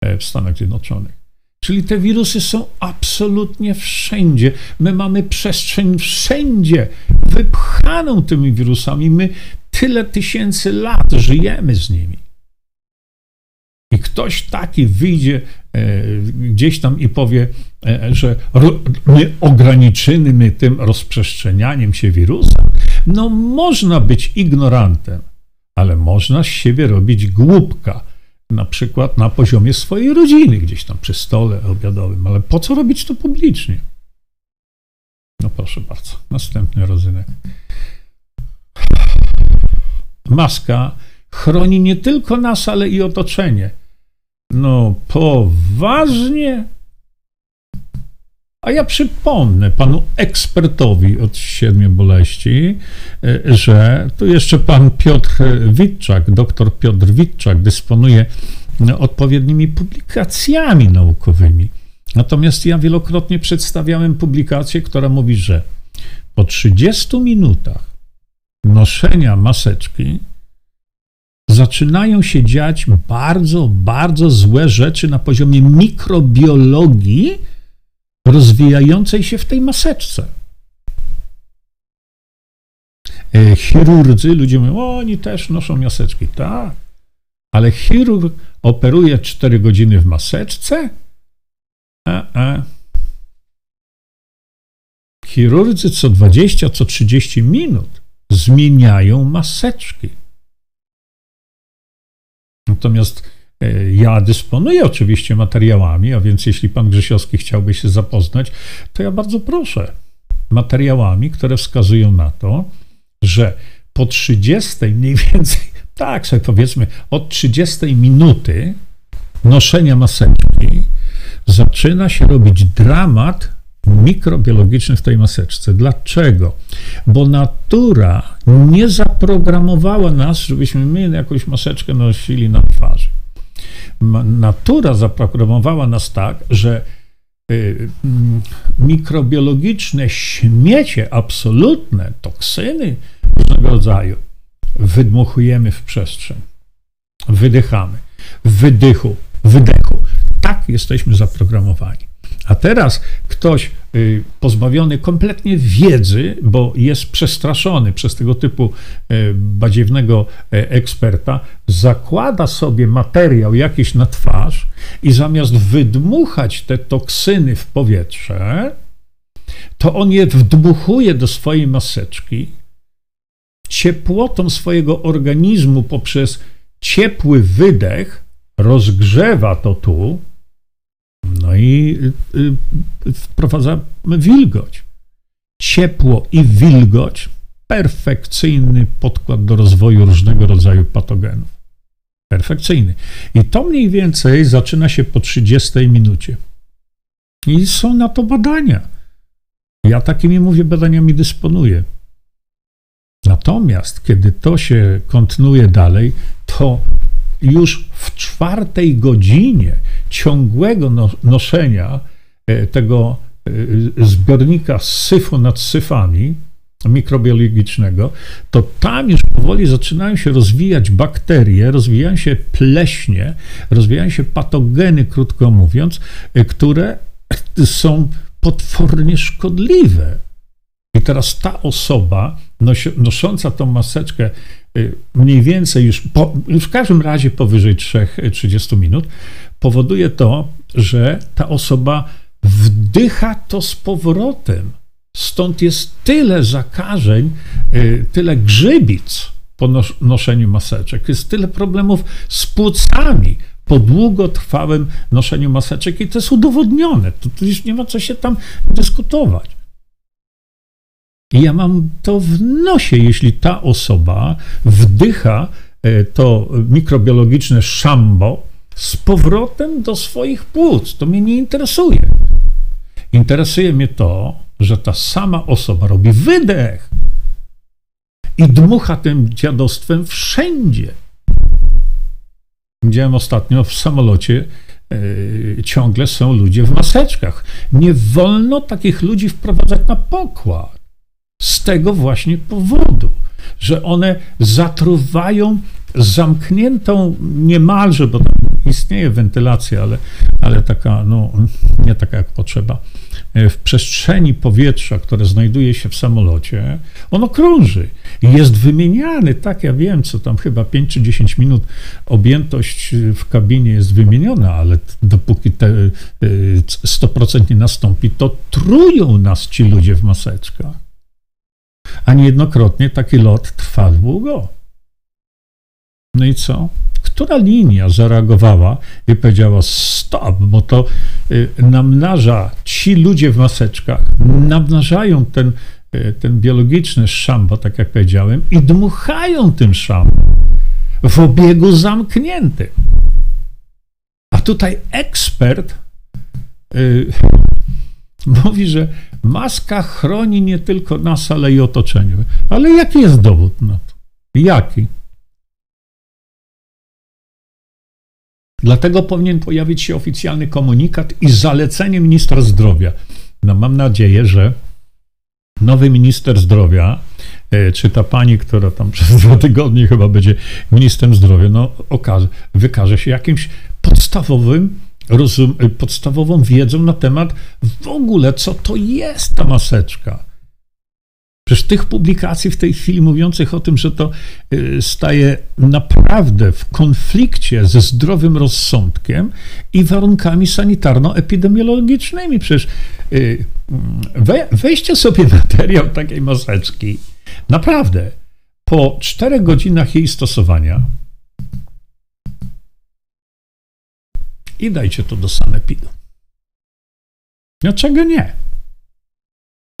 [0.00, 1.12] e, w Stanach Zjednoczonych.
[1.60, 4.52] Czyli te wirusy są absolutnie wszędzie.
[4.80, 6.88] My mamy przestrzeń wszędzie,
[7.26, 9.10] wypchaną tymi wirusami.
[9.10, 9.28] My
[9.70, 12.25] tyle tysięcy lat żyjemy z nimi.
[14.16, 15.40] Ktoś taki wyjdzie
[15.72, 16.02] e,
[16.52, 17.48] gdzieś tam i powie,
[17.86, 18.36] e, że
[19.06, 22.64] my ograniczymy tym rozprzestrzenianiem się wirusa.
[23.06, 25.22] No, można być ignorantem,
[25.74, 28.04] ale można z siebie robić głupka
[28.50, 33.04] na przykład na poziomie swojej rodziny, gdzieś tam przy stole obiadowym, ale po co robić
[33.04, 33.80] to publicznie?
[35.42, 37.26] No proszę bardzo, następny rodzynek.
[40.28, 40.96] Maska
[41.30, 43.70] chroni nie tylko nas, ale i otoczenie.
[44.50, 46.64] No poważnie?
[48.62, 52.78] A ja przypomnę panu ekspertowi od siedmiu boleści,
[53.24, 55.42] e, że tu jeszcze pan Piotr
[55.72, 58.26] Witczak, doktor Piotr Witczak dysponuje
[58.98, 61.68] odpowiednimi publikacjami naukowymi.
[62.14, 65.62] Natomiast ja wielokrotnie przedstawiałem publikację, która mówi, że
[66.34, 67.90] po 30 minutach
[68.64, 70.18] noszenia maseczki
[71.50, 77.38] zaczynają się dziać bardzo, bardzo złe rzeczy na poziomie mikrobiologii,
[78.26, 80.28] rozwijającej się w tej maseczce.
[83.34, 86.28] E, chirurdzy, ludzie mówią, o, oni też noszą maseczki.
[86.28, 86.74] Tak,
[87.54, 90.90] ale chirurg operuje 4 godziny w maseczce?
[92.08, 92.62] A, a.
[95.26, 100.08] Chirurdzy co 20, co 30 minut zmieniają maseczki.
[102.76, 103.22] Natomiast
[103.60, 108.52] E, ja dysponuję oczywiście materiałami, a więc jeśli pan Grzesiowski chciałby się zapoznać,
[108.92, 109.92] to ja bardzo proszę.
[110.50, 112.64] Materiałami, które wskazują na to,
[113.22, 113.52] że
[113.92, 115.60] po 30 mniej więcej,
[115.94, 118.74] tak sobie powiedzmy, od 30 minuty
[119.44, 120.82] noszenia maseczki
[121.46, 123.55] zaczyna się robić dramat
[123.86, 125.74] mikrobiologiczny w tej maseczce.
[125.74, 126.56] Dlaczego?
[127.06, 133.08] Bo natura nie zaprogramowała nas, żebyśmy my jakąś maseczkę nosili na twarzy
[134.24, 136.84] natura zaprogramowała nas tak, że
[137.52, 138.42] y, mm,
[138.78, 142.96] mikrobiologiczne śmiecie absolutne, toksyny
[143.36, 144.16] różnego rodzaju
[144.76, 146.36] wydmuchujemy w przestrzeń.
[147.28, 147.98] Wydychamy.
[148.44, 150.02] Wydychu, wydechu.
[150.40, 152.05] Tak jesteśmy zaprogramowani.
[152.46, 158.72] A teraz ktoś y, pozbawiony kompletnie wiedzy, bo jest przestraszony przez tego typu
[159.12, 164.66] y, badziewnego y, eksperta, zakłada sobie materiał jakiś na twarz
[165.02, 168.72] i zamiast wydmuchać te toksyny w powietrze,
[169.78, 172.48] to on je wdmuchuje do swojej maseczki,
[173.68, 176.40] ciepłotą swojego organizmu poprzez
[176.80, 178.24] ciepły wydech
[178.58, 180.18] rozgrzewa to tu,
[181.40, 181.98] no i
[182.34, 182.38] y,
[183.06, 183.82] y, wprowadzamy
[184.18, 184.84] wilgoć.
[185.62, 187.28] Ciepło i wilgoć
[187.66, 191.48] perfekcyjny podkład do rozwoju różnego rodzaju patogenów.
[192.28, 192.94] Perfekcyjny.
[193.34, 196.36] I to mniej więcej zaczyna się po 30 minucie.
[197.46, 198.80] I są na to badania.
[199.84, 201.84] Ja takimi, mówię, badaniami dysponuję.
[203.24, 206.12] Natomiast, kiedy to się kontynuuje dalej,
[206.46, 206.80] to
[207.42, 209.76] już w czwartej godzinie
[210.16, 212.00] ciągłego no, noszenia
[212.46, 213.16] e, tego
[213.98, 216.34] e, zbiornika z syfu nad syfami
[216.84, 218.12] mikrobiologicznego,
[218.50, 223.34] to tam już powoli zaczynają się rozwijać bakterie, rozwijają się pleśnie,
[223.70, 226.00] rozwijają się patogeny, krótko mówiąc,
[226.34, 226.98] e, które
[227.64, 228.08] są
[228.40, 230.18] potwornie szkodliwe.
[230.96, 232.36] I teraz ta osoba
[232.96, 234.30] nosząca tą maseczkę
[235.14, 239.08] mniej więcej już, po, już w każdym razie powyżej 3-30 y, minut,
[239.60, 242.04] powoduje to, że ta osoba
[242.42, 244.70] wdycha to z powrotem.
[245.16, 247.30] Stąd jest tyle zakażeń,
[247.74, 249.68] y, tyle grzybic po
[250.00, 257.12] noszeniu maseczek, jest tyle problemów z płucami po długotrwałym noszeniu maseczek i to jest udowodnione.
[257.12, 258.36] To, już nie ma co się tam
[258.70, 259.56] dyskutować.
[261.32, 265.48] I ja mam to w nosie, jeśli ta osoba wdycha
[265.82, 268.46] e, to mikrobiologiczne szambo
[268.76, 270.96] z powrotem do swoich płuc.
[270.96, 272.00] To mnie nie interesuje.
[273.12, 276.90] Interesuje mnie to, że ta sama osoba robi wydech
[278.38, 280.94] i dmucha tym dziadostwem wszędzie.
[282.84, 284.44] Widziałem ostatnio w samolocie,
[284.90, 287.44] yy, ciągle są ludzie w maseczkach.
[287.72, 290.78] Nie wolno takich ludzi wprowadzać na pokład.
[291.42, 293.10] Z tego właśnie powodu,
[293.58, 295.58] że one zatruwają
[295.94, 298.32] zamkniętą niemalże, bo tam
[298.66, 299.98] istnieje wentylacja, ale,
[300.40, 301.32] ale taka, no,
[301.86, 302.78] nie taka jak potrzeba,
[303.34, 306.78] e, w przestrzeni powietrza, które znajduje się w samolocie,
[307.10, 307.88] ono krąży
[308.22, 311.62] i jest wymieniany, tak ja wiem, co tam chyba 5 czy 10 minut
[312.06, 315.90] objętość w kabinie jest wymieniona, ale dopóki te
[316.22, 320.86] 100% e, nie nastąpi, to trują nas ci ludzie w maseczkach
[322.04, 324.48] a niejednokrotnie taki lot trwa długo.
[326.14, 326.68] No i co?
[327.16, 328.76] Która linia zareagowała
[329.08, 330.84] i powiedziała stop, bo to
[331.30, 334.00] y, namnaża, ci ludzie w maseczkach
[334.48, 335.52] namnażają ten,
[335.94, 340.16] y, ten biologiczny szambo, tak jak powiedziałem, i dmuchają tym szambo
[341.02, 342.66] w obiegu zamkniętym.
[344.30, 345.74] A tutaj ekspert
[346.74, 347.12] y,
[348.44, 348.88] mówi, że
[349.22, 352.16] maska chroni nie tylko nas, ale i otoczenie.
[352.50, 353.94] Ale jaki jest dowód na to?
[354.34, 354.86] Jaki?
[358.62, 362.92] Dlatego powinien pojawić się oficjalny komunikat i zalecenie ministra zdrowia.
[363.42, 364.52] No mam nadzieję, że
[365.60, 366.98] nowy minister zdrowia,
[367.50, 370.34] e, czy ta pani, która tam przez dwa tygodnie chyba będzie
[370.72, 373.48] ministrem zdrowia, no okaże, wykaże się jakimś
[373.82, 374.78] podstawowym
[375.08, 377.34] rozum, podstawową wiedzą na temat
[377.82, 380.24] w ogóle, co to jest ta maseczka.
[381.48, 384.10] Przecież tych publikacji w tej chwili mówiących o tym, że to
[384.54, 389.32] y, staje naprawdę w konflikcie ze zdrowym rozsądkiem
[389.72, 392.38] i warunkami sanitarno-epidemiologicznymi.
[392.38, 392.68] Przecież
[393.12, 393.44] y,
[394.14, 396.98] we, weźcie sobie materiał takiej maseczki.
[397.48, 398.10] Naprawdę,
[398.64, 400.80] po czterech godzinach jej stosowania
[404.58, 405.88] i dajcie to do sanepidu.
[407.62, 408.45] Dlaczego nie?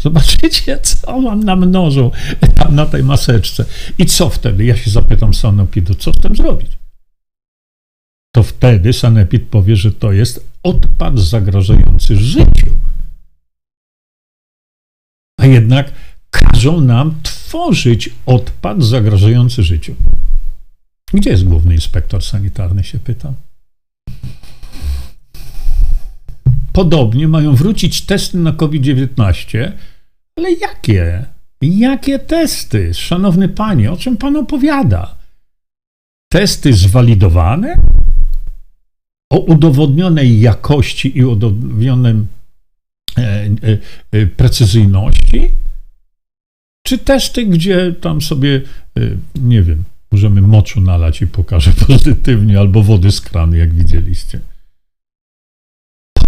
[0.06, 2.10] Zobaczycie, co wam namnożą
[2.56, 3.64] tam na tej maseczce.
[3.98, 4.64] I co wtedy?
[4.64, 6.70] Ja się zapytam sanepidu, co z tym zrobić?
[8.34, 12.76] To wtedy sanepid powie, że to jest odpad zagrażający życiu.
[15.40, 15.92] A jednak
[16.30, 19.94] każą nam tworzyć odpad zagrażający życiu.
[21.12, 23.34] Gdzie jest główny inspektor sanitarny, się pytam.
[26.76, 29.72] podobnie mają wrócić testy na COVID-19,
[30.36, 31.24] ale jakie?
[31.62, 32.94] Jakie testy?
[32.94, 35.16] Szanowny panie, o czym pan opowiada?
[36.28, 37.74] Testy zwalidowane?
[39.30, 42.26] O udowodnionej jakości i udowodnionym
[43.18, 43.48] e,
[44.12, 45.50] e, precyzyjności,
[46.82, 48.62] czy testy, gdzie tam sobie,
[49.34, 54.40] nie wiem, możemy moczu nalać i pokaże pozytywnie, albo wody z kranu, jak widzieliście.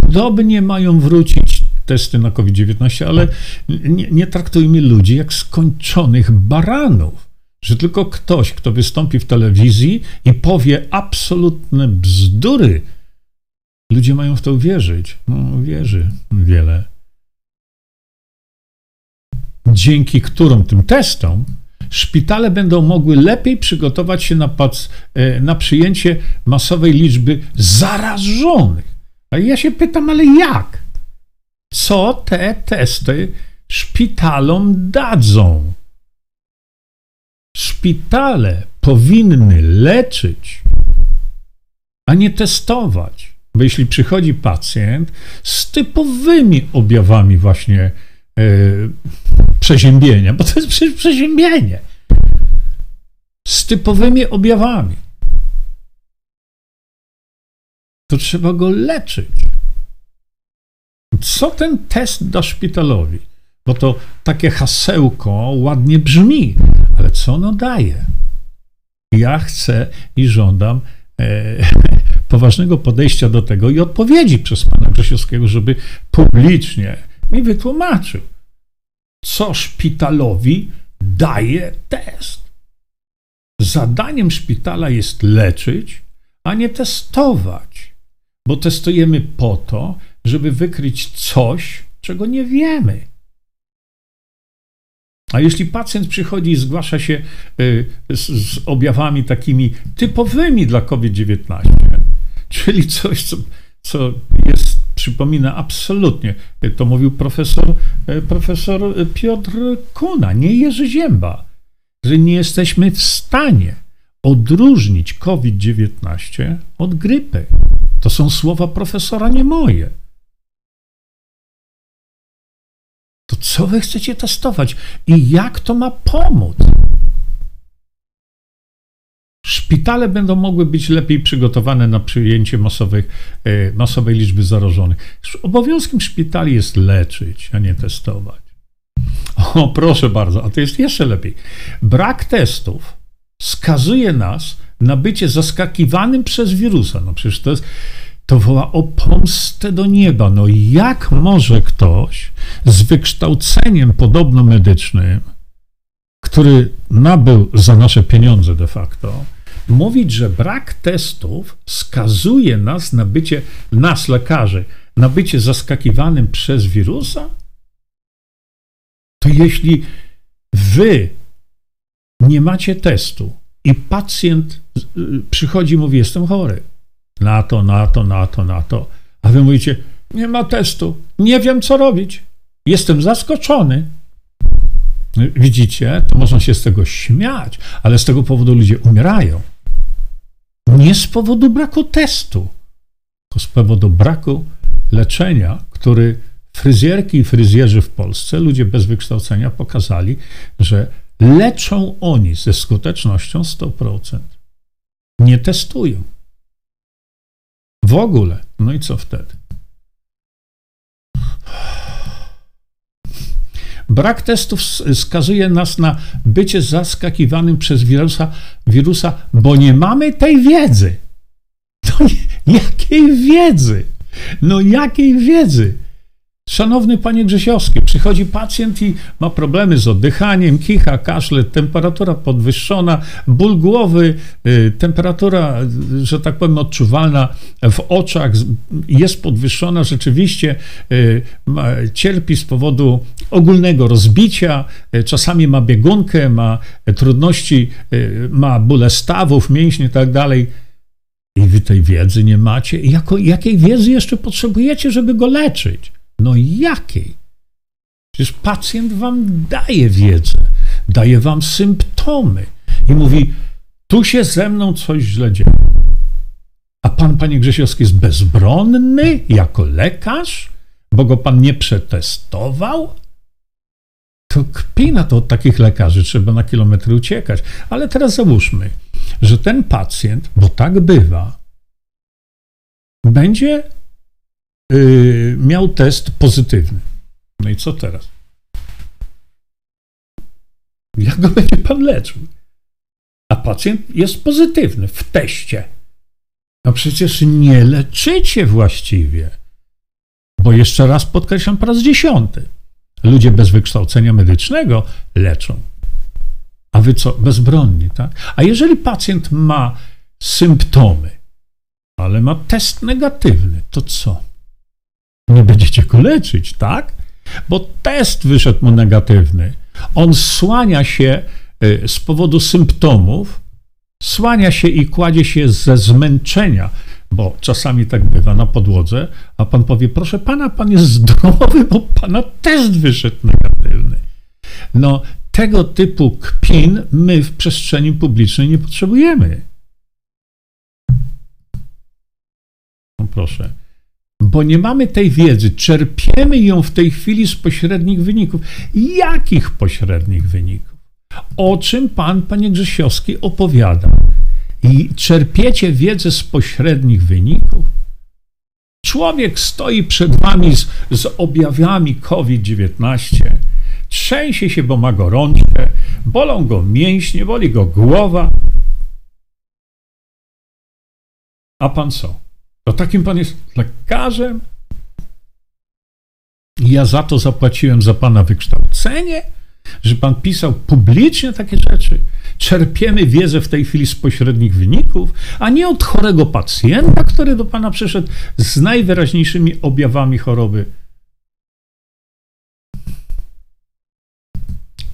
[0.01, 1.58] Podobnie mają wrócić
[1.89, 3.29] testy na COVID-19, ale
[3.69, 7.29] nie, nie traktujmy ludzi jak skończonych baranów.
[7.65, 12.83] Że tylko ktoś, kto wystąpi w telewizji i powie absolutne bzdury,
[13.93, 15.19] ludzie mają w to uwierzyć.
[15.29, 16.85] No, wierzy wiele.
[19.67, 21.45] Dzięki którym tym testom
[21.91, 24.51] szpitale będą mogły lepiej przygotować się na,
[25.15, 26.17] e, na przyjęcie
[26.47, 28.99] masowej liczby zarażonych.
[29.31, 30.83] A ja się pytam, ale jak?
[31.75, 33.33] Co te testy
[33.69, 35.73] szpitalom dadzą?
[37.57, 40.63] Szpitale powinny leczyć,
[42.09, 43.33] a nie testować.
[43.55, 45.13] Bo jeśli przychodzi pacjent
[45.43, 47.91] z typowymi objawami właśnie
[48.37, 48.91] yy,
[49.61, 51.81] przeziębienia, bo to jest przecież przeziębienie,
[53.49, 54.97] z typowymi objawami,
[58.11, 59.48] to trzeba go leczyć.
[61.21, 63.19] Co ten test da szpitalowi?
[63.67, 63.95] Bo to
[64.25, 66.55] takie hasełko ładnie brzmi,
[66.99, 68.05] ale co ono daje?
[69.13, 70.81] Ja chcę i żądam
[71.21, 71.57] e,
[72.29, 75.75] poważnego podejścia do tego i odpowiedzi przez pana Grzesiowskiego, żeby
[76.11, 76.97] publicznie
[77.31, 78.21] mi wytłumaczył,
[79.25, 82.49] co szpitalowi daje test.
[83.61, 86.03] Zadaniem szpitala jest leczyć,
[86.45, 87.95] a nie testować,
[88.47, 89.99] bo testujemy po to,
[90.29, 93.01] żeby wykryć coś, czego nie wiemy.
[95.33, 97.23] A jeśli pacjent przychodzi i zgłasza się
[97.61, 101.61] y, z, z objawami takimi typowymi dla COVID-19,
[102.49, 103.37] czyli coś, co,
[103.83, 104.13] co
[104.47, 106.35] jest, przypomina absolutnie,
[106.77, 107.75] to mówił profesor,
[108.09, 109.53] y, profesor Piotr
[109.95, 111.45] Kuna, nie Jerzy Zięba,
[112.05, 113.75] że nie jesteśmy w stanie
[114.23, 117.47] odróżnić COVID-19 od grypy.
[118.01, 119.91] To są słowa profesora, nie moje.
[123.41, 124.77] Co wy chcecie testować
[125.07, 126.57] i jak to ma pomóc?
[129.47, 133.09] Szpitale będą mogły być lepiej przygotowane na przyjęcie masowych,
[133.45, 135.21] e, masowej liczby zarażonych.
[135.43, 138.43] Obowiązkiem szpitali jest leczyć, a nie testować.
[139.55, 141.35] O, proszę bardzo, a to jest jeszcze lepiej.
[141.83, 142.97] Brak testów
[143.43, 147.01] skazuje nas na bycie zaskakiwanym przez wirusa.
[147.01, 147.65] No przecież to jest
[148.29, 150.31] to woła o pomstę do nieba.
[150.31, 152.33] No jak może ktoś
[152.65, 155.21] z wykształceniem podobno medycznym,
[156.25, 159.25] który nabył za nasze pieniądze de facto,
[159.69, 164.65] mówić, że brak testów skazuje nas na bycie, nas lekarzy,
[164.97, 167.29] na bycie zaskakiwanym przez wirusa?
[169.23, 169.85] To jeśli
[170.53, 171.09] wy
[172.21, 176.63] nie macie testu i pacjent y, przychodzi i mówi, jestem chory,
[177.21, 178.87] na to, na to, na to, na to.
[179.23, 179.77] A wy mówicie,
[180.15, 182.23] nie ma testu, nie wiem co robić,
[182.67, 183.87] jestem zaskoczony.
[185.17, 189.41] Widzicie, to można się z tego śmiać, ale z tego powodu ludzie umierają.
[190.67, 192.49] Nie z powodu braku testu,
[193.29, 194.45] to z powodu braku
[194.93, 196.19] leczenia, który
[196.57, 200.17] fryzjerki i fryzjerzy w Polsce, ludzie bez wykształcenia, pokazali,
[200.59, 200.87] że
[201.21, 204.19] leczą oni ze skutecznością 100%.
[205.19, 206.03] Nie testują.
[207.89, 208.41] W ogóle.
[208.59, 209.35] No i co wtedy?
[213.89, 214.61] Brak testów
[214.95, 218.33] skazuje nas na bycie zaskakiwanym przez wirusa,
[218.67, 220.97] wirusa bo nie mamy tej wiedzy.
[222.47, 223.85] No, jakiej wiedzy?
[224.43, 225.77] No jakiej wiedzy?
[226.49, 233.59] Szanowny panie Grzesiowski, przychodzi pacjent i ma problemy z oddychaniem, kicha, kaszle, temperatura podwyższona, ból
[233.59, 234.15] głowy,
[234.47, 235.57] y, temperatura,
[236.03, 237.29] że tak powiem, odczuwalna
[237.71, 238.33] w oczach
[238.89, 240.55] jest podwyższona, rzeczywiście
[240.93, 241.23] y,
[241.95, 246.59] cierpi z powodu ogólnego rozbicia, y, czasami ma biegunkę, ma
[246.97, 247.71] trudności,
[248.31, 250.09] ma bóle stawów, mięśni i tak.
[251.37, 252.81] I wy tej wiedzy nie macie.
[252.81, 255.98] Jako, jakiej wiedzy jeszcze potrzebujecie, żeby go leczyć?
[256.19, 257.15] No jakiej?
[258.15, 260.39] Przecież pacjent wam daje wiedzę,
[260.89, 262.47] daje wam symptomy
[262.89, 263.35] i mówi,
[263.87, 265.51] tu się ze mną coś źle dzieje.
[266.83, 270.49] A pan, panie Grzesiowski, jest bezbronny jako lekarz,
[270.93, 272.95] bo go pan nie przetestował?
[274.33, 277.43] To kpina to od takich lekarzy, trzeba na kilometry uciekać.
[277.71, 278.71] Ale teraz załóżmy,
[279.23, 281.39] że ten pacjent, bo tak bywa,
[283.07, 283.63] będzie
[284.73, 286.81] yy, miał test pozytywny.
[287.41, 288.09] No i co teraz?
[290.99, 292.23] Jak go będzie pan leczył?
[293.33, 295.65] A pacjent jest pozytywny w teście.
[296.65, 299.31] No przecież nie leczycie właściwie.
[300.41, 302.49] Bo jeszcze raz podkreślam po raz dziesiąty.
[303.05, 304.83] Ludzie bez wykształcenia medycznego
[305.15, 305.61] leczą.
[306.73, 307.13] A wy co?
[307.13, 308.35] Bezbronni, tak?
[308.37, 309.77] A jeżeli pacjent ma
[310.23, 311.11] symptomy,
[311.99, 314.23] ale ma test negatywny, to co?
[315.29, 316.93] Nie będziecie go leczyć, tak?
[317.49, 319.53] Bo test wyszedł mu negatywny.
[319.95, 321.23] On słania się
[321.65, 323.41] y, z powodu symptomów,
[324.03, 326.71] słania się i kładzie się ze zmęczenia,
[327.13, 331.81] bo czasami tak bywa na podłodze, a pan powie: Proszę pana, pan jest zdrowy, bo
[331.81, 333.97] pana test wyszedł negatywny.
[334.75, 339.41] No, tego typu kpin my w przestrzeni publicznej nie potrzebujemy.
[343.01, 343.53] No proszę.
[344.31, 348.41] Bo nie mamy tej wiedzy, czerpiemy ją w tej chwili z pośrednich wyników.
[348.75, 350.79] Jakich pośrednich wyników?
[351.37, 353.91] O czym pan, panie Grzesiowski, opowiada?
[354.63, 357.67] I czerpiecie wiedzę z pośrednich wyników?
[358.87, 363.37] Człowiek stoi przed wami z, z objawami COVID-19,
[363.89, 365.69] trzęsie się, bo ma gorączkę,
[366.07, 368.31] bolą go mięśnie, boli go głowa.
[371.61, 372.28] A pan co?
[372.69, 374.41] To takim pan jest lekarzem?
[376.61, 379.23] Ja za to zapłaciłem za pana wykształcenie,
[379.83, 382.01] że pan pisał publicznie takie rzeczy.
[382.39, 387.45] Czerpiemy wiedzę w tej chwili z pośrednich wyników, a nie od chorego pacjenta, który do
[387.45, 390.65] pana przyszedł z najwyraźniejszymi objawami choroby.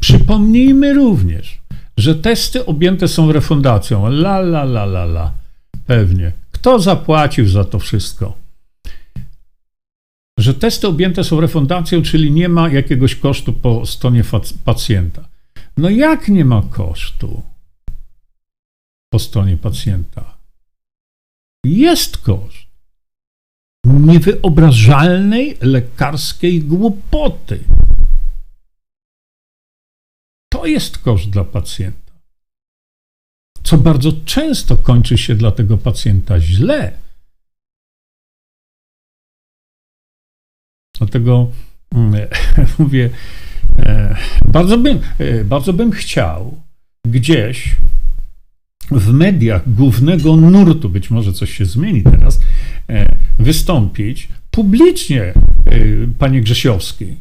[0.01, 1.59] Przypomnijmy również,
[1.97, 4.07] że testy objęte są refundacją.
[4.07, 5.33] La, la, la, la, la.
[5.87, 6.44] Pewnie.
[6.65, 8.39] Kto zapłacił za to wszystko?
[10.39, 14.25] Że testy objęte są refundacją, czyli nie ma jakiegoś kosztu po stronie
[14.65, 15.29] pacjenta.
[15.77, 17.43] No jak nie ma kosztu
[19.13, 20.37] po stronie pacjenta?
[21.65, 22.67] Jest koszt
[23.87, 27.65] niewyobrażalnej lekarskiej głupoty.
[30.53, 32.04] To jest koszt dla pacjenta
[33.65, 36.93] co bardzo często kończy się dla tego pacjenta źle.
[40.99, 41.51] Dlatego
[41.95, 42.29] mm,
[42.79, 43.11] mówię,
[43.79, 46.61] e, bardzo bym, e, bardzo bym chciał
[47.07, 47.77] gdzieś
[48.91, 52.41] w mediach głównego nurtu, być może coś się zmieni teraz,
[52.89, 53.07] e,
[53.39, 55.35] wystąpić publicznie,
[56.19, 57.17] panie Grzesiowski.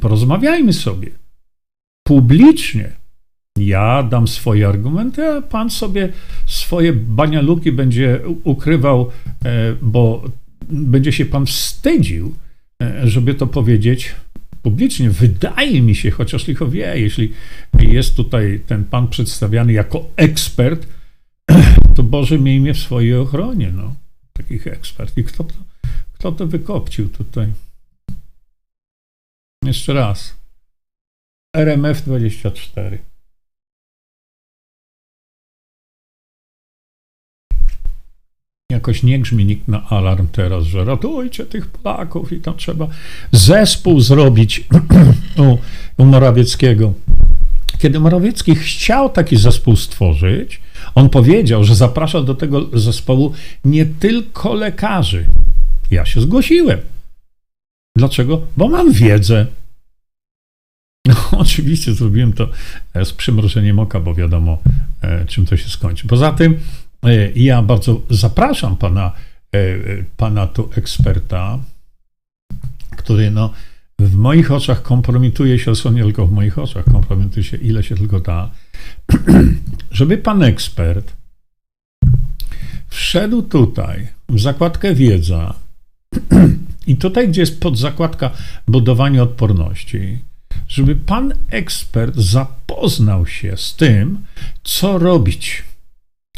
[0.00, 1.10] Porozmawiajmy sobie.
[2.06, 2.99] Publicznie
[3.58, 6.12] ja dam swoje argumenty, a pan sobie
[6.46, 9.10] swoje banialuki będzie ukrywał,
[9.44, 10.24] e, bo
[10.68, 12.34] będzie się pan wstydził,
[12.82, 14.14] e, żeby to powiedzieć
[14.62, 15.10] publicznie.
[15.10, 17.32] Wydaje mi się, chociaż licho wie, jeśli
[17.78, 20.86] jest tutaj ten pan przedstawiany jako ekspert,
[21.96, 23.94] to Boże miejmy w swojej ochronie, no,
[24.32, 25.18] takich ekspert.
[25.18, 25.54] I kto to,
[26.12, 27.46] kto to wykopcił tutaj?
[29.64, 30.36] Jeszcze raz.
[31.56, 33.09] RMF 24.
[38.70, 42.88] Jakoś nie grzmi nikt na alarm teraz, że ratujcie tych Polaków i tam trzeba
[43.32, 44.64] zespół zrobić
[45.38, 45.58] u,
[46.02, 46.92] u Morawieckiego.
[47.78, 50.60] Kiedy Morawiecki chciał taki zespół stworzyć,
[50.94, 53.32] on powiedział, że zaprasza do tego zespołu
[53.64, 55.26] nie tylko lekarzy.
[55.90, 56.78] Ja się zgłosiłem.
[57.96, 58.42] Dlaczego?
[58.56, 59.46] Bo mam wiedzę.
[61.06, 62.48] No, oczywiście zrobiłem to
[63.04, 64.58] z przymrożeniem oka, bo wiadomo,
[65.02, 66.06] e, czym to się skończy.
[66.06, 66.89] Poza tym, E,
[67.34, 69.12] ja bardzo zapraszam pana,
[69.54, 69.58] e,
[70.16, 71.58] pana tu eksperta,
[72.96, 73.52] który no,
[73.98, 77.96] w moich oczach kompromituje się, co nie tylko w moich oczach, kompromituje się ile się
[77.96, 78.50] tylko da,
[79.90, 81.12] żeby pan ekspert
[82.88, 85.54] wszedł tutaj w zakładkę wiedza
[86.86, 88.30] i tutaj, gdzie jest podzakładka
[88.68, 90.18] budowanie odporności,
[90.68, 94.18] żeby pan ekspert zapoznał się z tym,
[94.64, 95.64] co robić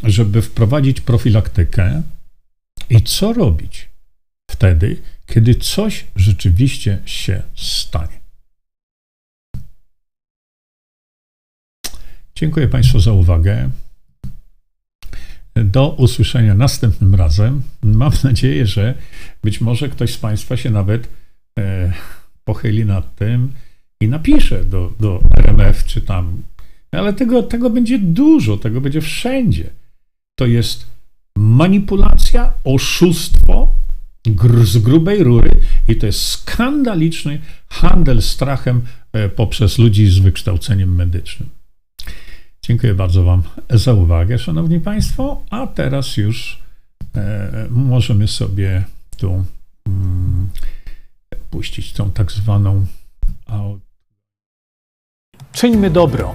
[0.02, 2.02] żeby wprowadzić profilaktykę
[2.90, 3.88] i co robić
[4.50, 4.96] wtedy,
[5.26, 8.20] kiedy coś rzeczywiście się stanie.
[12.34, 13.70] Dziękuję Państwu za uwagę.
[15.54, 17.62] Do usłyszenia następnym razem.
[17.82, 18.94] Mam nadzieję, że
[19.42, 21.08] być może ktoś z Państwa się nawet
[21.58, 21.92] e,
[22.44, 23.52] pochyli nad tym
[24.00, 26.42] i napisze do, do RMF czy tam.
[26.92, 29.70] Ale tego, tego będzie dużo, tego będzie wszędzie
[30.34, 30.86] to jest
[31.36, 33.68] manipulacja, oszustwo
[34.64, 35.50] z grubej rury
[35.88, 41.48] i to jest skandaliczny handel strachem e, poprzez ludzi z wykształceniem medycznym.
[42.62, 45.42] Dziękuję bardzo Wam za uwagę, Szanowni Państwo.
[45.50, 46.58] A teraz już
[47.16, 48.84] e, możemy sobie
[49.16, 49.44] tu
[49.86, 50.48] mm,
[51.50, 52.86] puścić tą tak zwaną.
[55.52, 56.34] Czyńmy dobro.